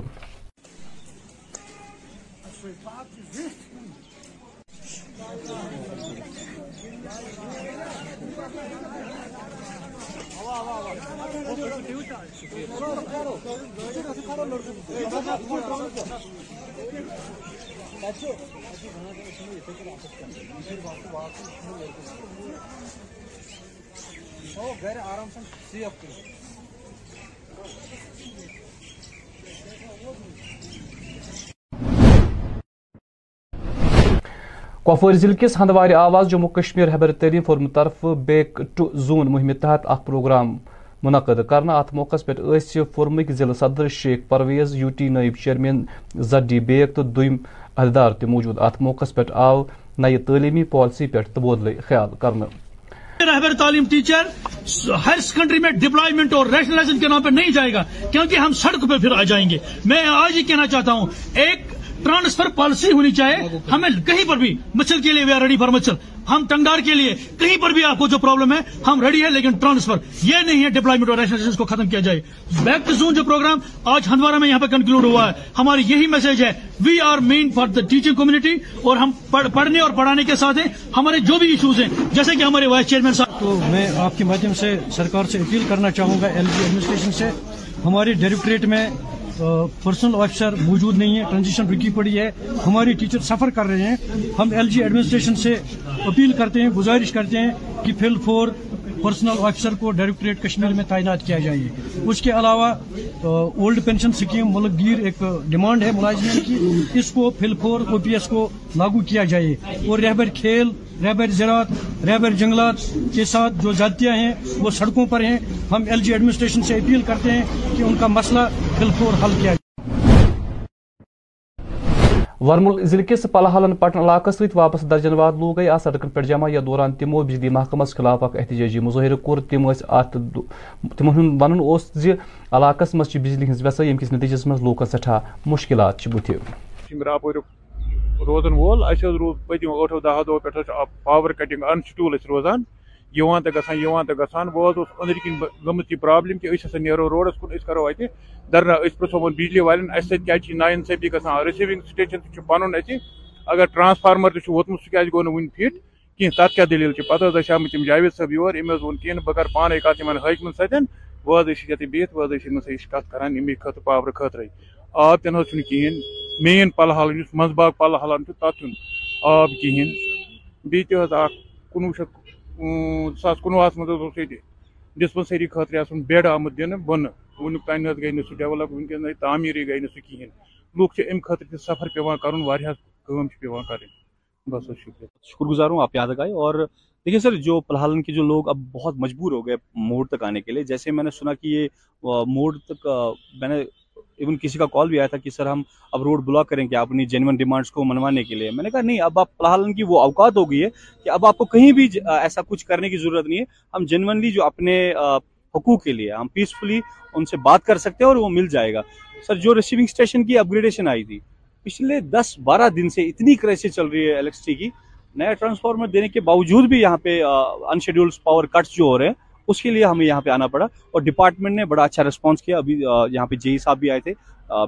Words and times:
کوپو 34.83 35.11
ضلع 35.11 35.33
کس 35.39 35.57
ہندوار 35.59 35.89
آواز 35.89 36.27
جموں 36.29 36.49
کشمیر 36.53 36.93
حبر 36.93 37.11
ترین 37.19 37.41
فورم 37.45 37.67
طرف 37.75 38.05
بیک 38.27 38.59
ٹو 38.75 38.89
زون 38.93 39.31
مہم 39.31 39.53
تحت 39.61 39.85
اخ 39.91 40.03
پروگرام 40.05 40.55
منعقد 41.03 41.39
کروق 41.49 42.13
پرس 42.37 42.77
فورمک 42.95 43.31
ضلع 43.39 43.53
صدر 43.59 43.87
شیخ 44.01 44.27
پرویز 44.29 44.75
ٹی 44.97 45.09
نائب 45.09 45.35
چیئرمین 45.43 45.83
زد 46.29 46.49
ڈی 46.49 46.59
بیگ 46.71 46.87
تو 46.95 47.03
دم 47.17 47.35
عہدار 47.75 48.23
موجود 48.35 48.59
اتھ 48.67 48.81
موقع 48.83 49.05
پہ 49.15 49.23
آو 49.47 49.63
نئی 49.97 50.17
تعلیمی 50.29 50.63
پالسی 50.75 51.07
پہ 51.13 51.21
تبودل 51.33 51.69
خیال 51.87 52.15
کر 52.19 52.31
رہبر 53.25 53.53
تعلیم 53.60 53.84
ٹیچر 53.89 54.27
ہائر 55.06 55.19
سیکنڈری 55.23 55.60
میں 55.60 55.71
ڈپلائمنٹ 55.71 56.34
اور 56.34 56.45
ریشنلائزن 56.53 56.99
کے 56.99 57.08
نام 57.08 57.21
پہ 57.23 57.30
نہیں 57.34 57.51
جائے 57.53 57.73
گا 57.73 57.84
کیونکہ 58.12 58.36
ہم 58.39 58.53
سڑک 58.62 58.82
پہ 58.89 58.97
پھر 59.01 59.12
آ 59.19 59.23
جائیں 59.32 59.49
گے 59.49 59.58
میں 59.86 60.01
آج 60.10 60.36
ہی 60.38 60.43
کہنا 60.43 60.67
چاہتا 60.67 60.93
ہوں 60.93 61.08
ایک 61.45 61.65
ٹرانسفر 62.03 62.47
پالیسی 62.55 62.91
ہونی 62.91 63.12
چاہیے 63.15 63.57
ہمیں 63.71 63.89
کہیں 64.05 64.23
پر 64.29 64.38
بھی 64.38 64.53
مچھل 64.75 65.01
کے 65.01 65.12
لیے 65.13 65.23
وی 65.25 65.31
آر 65.33 65.41
ریڈی 65.41 65.57
فار 65.57 65.67
مچھل 65.75 65.93
ہم 66.29 66.45
ٹنگار 66.49 66.79
کے 66.86 66.93
لیے 66.95 67.13
کہیں 67.39 67.55
پر 67.62 67.71
بھی 67.73 67.83
آپ 67.86 67.97
کو 67.99 68.07
جو 68.07 68.17
پرابلم 68.19 68.51
ہے 68.53 68.57
ہم 68.88 69.01
ریڈی 69.01 69.23
ہے 69.23 69.29
لیکن 69.31 69.57
ٹرانسفر 69.62 69.97
یہ 70.23 70.41
نہیں 70.45 70.63
ہے 70.63 70.69
ڈپلائمنٹ 70.77 71.55
کو 71.57 71.65
ختم 71.65 71.88
کیا 71.89 71.99
جائے 72.07 72.21
بیک 72.63 72.86
ٹو 72.88 72.93
زون 72.99 73.13
جو 73.13 73.23
پروگرام 73.23 73.60
آج 73.93 74.07
ہندوارا 74.12 74.38
میں 74.43 74.47
یہاں 74.49 74.60
پہ 74.60 74.65
کنکلوڈ 74.75 75.05
ہوا 75.05 75.27
ہے 75.29 75.43
ہماری 75.60 75.83
یہی 75.88 76.07
میسج 76.15 76.43
ہے 76.43 76.51
we 76.86 76.99
are 77.05 77.17
men 77.31 77.51
for 77.55 77.67
the 77.77 77.81
teaching 77.89 78.15
community 78.15 78.53
اور 78.81 78.97
ہم 78.97 79.12
پڑھنے 79.31 79.79
اور 79.79 79.89
پڑھانے 79.99 80.23
کے 80.31 80.36
ساتھ 80.43 80.57
ہیں 80.57 80.67
ہمارے 80.97 81.19
جو 81.31 81.38
بھی 81.39 81.49
ایشوز 81.51 81.79
ہیں 81.81 81.88
جیسے 82.13 82.36
کہ 82.36 82.43
ہمارے 82.43 82.67
وائس 82.75 82.88
چیئرمین 82.88 83.13
صاحب 83.21 83.39
تو 83.39 83.60
میں 83.71 83.88
آپ 84.05 84.17
کے 84.17 84.23
مادھیم 84.33 84.53
سے 84.63 84.77
سرکار 84.95 85.31
سے 85.31 85.38
اپیل 85.39 85.63
کرنا 85.69 85.91
چاہوں 85.99 86.21
گا 86.21 86.27
ایل 86.27 86.45
جی 86.57 86.63
ایڈمنسٹریشن 86.63 87.12
سے 87.17 87.29
ہماری 87.86 88.13
ڈائریکٹریٹ 88.21 88.65
میں 88.75 88.88
پرسنل 89.84 90.15
آفیسر 90.15 90.56
موجود 90.65 90.97
نہیں 90.97 91.17
ہے 91.17 91.23
ٹرانزیشن 91.30 91.67
رکی 91.73 91.89
پڑی 91.95 92.17
ہے 92.19 92.30
ہماری 92.65 92.93
ٹیچر 93.00 93.19
سفر 93.30 93.50
کر 93.56 93.65
رہے 93.67 93.88
ہیں 93.89 93.95
ہم 94.39 94.52
ایل 94.56 94.69
جی 94.69 94.82
ایڈمنسٹریشن 94.84 95.36
سے 95.43 95.54
اپیل 96.06 96.32
کرتے 96.38 96.62
ہیں 96.62 96.69
گزارش 96.78 97.12
کرتے 97.12 97.39
ہیں 97.39 97.52
کہ 97.84 97.93
فل 98.00 98.17
فور 98.26 98.47
پرسنل 99.01 99.39
آفیسر 99.47 99.73
کو 99.79 99.91
ڈائریکٹریٹ 99.99 100.41
کشمیر 100.43 100.73
میں 100.73 100.83
تعینات 100.88 101.25
کیا 101.25 101.38
جائے 101.39 101.67
اس 102.03 102.21
کے 102.21 102.31
علاوہ 102.39 102.67
اولڈ 103.23 103.83
پینشن 103.86 104.12
سکیم 104.19 104.47
ملک 104.57 104.79
گیر 104.79 104.99
ایک 105.05 105.23
ڈیمانڈ 105.49 105.83
ہے 105.83 105.91
ملازمین 105.97 106.39
کی 106.91 106.99
اس 106.99 107.12
کو 107.12 107.29
پھل 107.39 107.53
فور 107.62 107.81
او 107.91 107.97
پی 108.05 108.13
ایس 108.13 108.27
کو 108.29 108.47
لاگو 108.77 108.99
کیا 109.12 109.23
جائے 109.33 109.53
اور 109.88 109.99
رہبر 110.05 110.29
کھیل 110.41 110.69
رہبر 111.03 111.29
زراعت 111.41 112.03
رہبر 112.07 112.33
جنگلات 112.43 112.81
کے 113.15 113.25
ساتھ 113.33 113.62
جو 113.63 113.71
جاتیاں 113.81 114.15
ہیں 114.17 114.31
وہ 114.60 114.69
سڑکوں 114.79 115.05
پر 115.10 115.23
ہیں 115.23 115.38
ہم 115.71 115.83
ایل 115.88 116.01
جی 116.07 116.13
ایڈمنسٹریشن 116.13 116.63
سے 116.71 116.75
اپیل 116.75 117.01
کرتے 117.07 117.31
ہیں 117.31 117.43
کہ 117.77 117.83
ان 117.83 117.95
کا 117.99 118.07
مسئلہ 118.19 118.47
فور 118.99 119.23
حل 119.23 119.31
کیا 119.39 119.43
جائے 119.43 119.57
ورمل 122.39 122.84
ضلع 122.86 123.02
کس 123.10 123.26
پلحالن 123.32 123.76
پٹن 123.76 124.00
علاقہ 124.00 124.32
ست 124.32 124.56
واپس 124.56 124.82
درجن 124.89 125.13
واد 125.19 125.34
لوگ 125.39 125.56
گئی 125.58 125.69
آج 125.73 125.82
سڑکن 125.84 126.10
پہ 126.13 126.21
جمع 126.32 126.50
یتھ 126.50 126.63
دوران 126.65 126.91
تمو 126.97 127.21
بجلی 127.28 127.50
محکمہ 127.58 127.84
خلاف 127.97 128.23
اخ 128.23 128.36
احتجاجی 128.39 128.80
مظاہرہ 128.88 129.15
کور 129.23 129.38
تم 129.50 129.67
ات 129.88 130.17
تمہن 130.97 131.36
ون 131.41 131.60
اس 131.76 132.06
علاقہ 132.58 132.84
بجلی 132.95 133.50
ہز 133.52 133.63
ویسے 133.65 133.91
کس 134.02 134.13
نتیجس 134.13 134.45
مز 134.47 134.62
لوکن 134.63 134.86
سٹھا 134.93 135.19
مشکلات 135.45 136.08
روزن 138.28 138.54
وول 138.54 138.84
پتم 139.47 139.97
پاور 141.04 141.32
روزان 142.30 142.63
گاس 143.15 143.43
تو 143.43 143.50
گا 143.56 144.43
وہ 144.54 144.67
ادر 145.02 145.17
کن 145.24 145.39
گرابلم 146.04 146.38
کہوڑ 146.38 147.28
کنس 147.41 147.63
کرو 147.65 147.88
درناہ 148.52 148.78
پھر 149.00 149.17
بجلی 149.24 149.60
والے 149.60 150.02
سکی 150.02 150.54
نا 150.58 150.67
رِسیٖوِنٛگ 150.74 151.13
گا 151.13 151.43
تہِ 151.43 151.91
سٹیشن 151.91 152.41
پَنُن 152.48 152.76
اَسہِ 152.76 152.98
اگر 153.54 153.65
کینٛہہ 156.17 156.30
تَتھ 156.38 156.54
کیٛاہ 156.54 156.65
دٔلیٖل 156.70 156.93
چھِ 156.93 157.04
پَتہٕ 157.08 157.32
کیا 157.32 157.32
دلچسپ 157.32 157.52
آمٕتۍ 157.54 157.82
آ 157.82 157.86
جاوید 157.88 158.13
صٲب 158.17 158.32
یور 158.32 158.54
ٹین 159.04 159.17
بہ 159.26 159.32
کر 159.34 159.46
پانے 159.54 159.80
کات 159.80 160.02
حاجم 160.24 160.52
سین 160.58 160.86
وجہ 161.26 161.54
بہت 162.13 162.32
وجہ 162.32 162.38
سے 162.65 162.76
کَران 163.10 163.38
امی 163.38 163.56
خط 163.60 163.78
پاورٕ 163.84 164.12
خرے 164.15 164.46
آب 165.08 165.22
کِہیٖنۍ 165.24 166.00
مین 166.43 166.70
آب 169.24 169.50
کِہیٖنۍ 169.62 169.91
بیٚیہِ 170.65 170.88
تہِ 170.89 171.04
حظ 171.04 171.13
اَکھ 171.13 171.34
کُنوُہ 171.74 172.00
بی 172.02 172.26
زٕ 172.58 173.17
ساس 173.22 173.38
کُنوُہَس 173.41 173.76
منٛز 173.78 173.89
حظ 173.89 174.02
اوس 174.02 174.17
ییٚتہِ 174.17 174.38
ڈِسپَنسٔری 175.02 175.48
خٲطرٕ 175.48 175.80
آسُن 175.80 176.02
بیٚڈ 176.10 176.26
آمُت 176.28 176.58
دِنہٕ 176.58 176.78
بۄنہٕ 176.88 177.12
وٕنیُک 177.39 177.65
تانۍ 177.65 177.82
نہ 177.82 177.89
حظ 177.89 177.98
گٔے 177.98 178.12
نہٕ 178.12 178.26
سُہ 178.30 178.36
ڈٮ۪ولَپ 178.38 178.72
وٕنکٮ۪ن 178.72 179.02
نَے 179.04 179.13
تعمیٖرٕے 179.22 179.65
گٔے 179.67 179.80
نہٕ 179.80 179.89
سُہ 179.93 180.02
کِہیٖنۍ 180.08 180.30
لُکھ 180.78 180.96
چھِ 180.96 181.04
اَمہِ 181.10 181.22
خٲطرٕ 181.24 181.50
تہِ 181.50 181.60
سفر 181.67 181.88
پیٚوان 181.93 182.17
کَرُن 182.24 182.41
واریاہ 182.46 182.74
کٲم 183.06 183.28
چھِ 183.28 183.39
پیٚوان 183.39 183.63
کَرٕنۍ 183.67 183.89
بس 184.52 184.70
حظ 184.70 184.78
شُکریہ 184.84 185.08
شکر 185.32 185.46
گزار 185.50 185.70
ہوں 185.70 185.82
آپ 185.82 185.96
یاد 185.96 186.08
آئے 186.20 186.32
اور 186.46 186.56
دیکھیے 187.06 187.20
سر 187.20 187.36
جو 187.48 187.60
پلحالن 187.67 188.02
کے 188.04 188.13
جو 188.13 188.24
لوگ 188.28 188.50
اب 188.50 188.58
بہت 188.72 188.96
مجبور 189.04 189.32
ہو 189.32 189.46
گئے 189.48 189.56
موڑ 189.89 190.06
تک 190.12 190.24
آنے 190.24 190.41
کے 190.41 190.52
لیے 190.52 190.63
جیسے 190.72 190.91
میں 190.91 191.04
نے 191.04 191.12
سنا 191.20 191.34
کہ 191.34 191.48
یہ 191.48 191.67
موڑ 192.28 192.52
تک 192.67 192.88
میں 193.41 193.48
نے 193.50 193.63
ایون 194.17 194.38
کسی 194.41 194.58
کا 194.60 194.65
کال 194.73 194.88
بھی 194.89 194.99
آیا 194.99 195.08
تھا 195.08 195.17
کہ 195.17 195.30
سر 195.30 195.45
ہم 195.47 195.62
اب 195.93 196.01
روڈ 196.03 196.23
بلاک 196.25 196.49
کریں 196.49 196.65
کیا 196.67 196.82
اپنی 196.82 197.06
جینون 197.10 197.36
ڈیمانڈس 197.36 197.71
کو 197.71 197.84
منوانے 197.86 198.23
کے 198.23 198.36
لیے 198.36 198.51
میں 198.51 198.63
نے 198.63 198.69
کہا 198.69 198.82
نہیں 198.82 198.99
اب 199.06 199.19
آپ 199.19 199.30
فلاح 199.38 199.56
کی 199.77 199.84
وہ 199.88 200.01
اوقات 200.01 200.38
ہو 200.38 200.49
گئی 200.51 200.63
ہے 200.63 200.69
کہ 201.03 201.10
اب 201.10 201.25
آپ 201.25 201.38
کو 201.38 201.45
کہیں 201.56 201.71
بھی 201.80 201.88
ایسا 202.21 202.41
کچھ 202.47 202.65
کرنے 202.65 202.89
کی 202.89 202.97
ضرورت 203.03 203.25
نہیں 203.27 203.39
ہے 203.39 203.43
ہم 203.75 203.86
جینونلی 203.89 204.32
جو 204.32 204.43
اپنے 204.45 204.77
حقوق 205.56 205.84
کے 205.84 205.93
لیے 205.93 206.12
ہم 206.12 206.27
پیسفلی 206.34 206.80
ان 207.15 207.25
سے 207.25 207.38
بات 207.45 207.63
کر 207.65 207.77
سکتے 207.84 208.03
ہیں 208.03 208.08
اور 208.08 208.15
وہ 208.23 208.30
مل 208.30 208.47
جائے 208.56 208.73
گا 208.73 208.82
سر 209.27 209.36
جو 209.43 209.56
ریسیونگ 209.56 209.84
اسٹیشن 209.89 210.23
کی 210.25 210.38
اپ 210.38 210.51
گریڈیشن 210.51 210.88
آئی 210.88 211.03
تھی 211.03 211.19
پچھلے 211.63 211.99
دس 212.12 212.38
بارہ 212.49 212.69
دن 212.75 212.89
سے 212.89 213.08
اتنی 213.08 213.36
کرائسس 213.36 213.75
چل 213.75 213.86
رہی 213.88 214.08
ہے 214.08 214.17
الیکٹرسٹی 214.17 214.53
کی 214.56 214.69
نیا 215.15 215.34
ٹرانسفارمر 215.34 215.88
دینے 215.93 216.08
کے 216.10 216.21
باوجود 216.21 216.67
بھی 216.69 216.82
یہاں 216.82 216.97
پہ 217.03 217.21
ان 217.23 218.08
پاور 218.23 218.43
کٹس 218.53 218.71
جو 218.75 218.84
ہو 218.84 218.97
رہے 218.97 219.08
ہیں 219.08 219.25
اس 219.49 219.62
کے 219.62 219.71
لیے 219.71 219.83
ہمیں 219.83 220.05
یہاں 220.05 220.21
پہ 220.21 220.29
آنا 220.29 220.47
پڑا 220.47 220.65
اور 220.65 221.01
ڈپارٹمنٹ 221.01 221.55
نے 221.57 221.65
بڑا 221.65 221.83
اچھا 221.83 222.03
ریسپانس 222.03 222.41
کیا 222.41 222.57
ابھی 222.57 222.79
یہاں 222.81 223.25
پہ 223.27 223.36
جے 223.43 223.49
ای 223.51 223.57
صاحب 223.57 223.77
بھی 223.79 223.89
آئے 223.91 223.99
تھے 224.07 224.13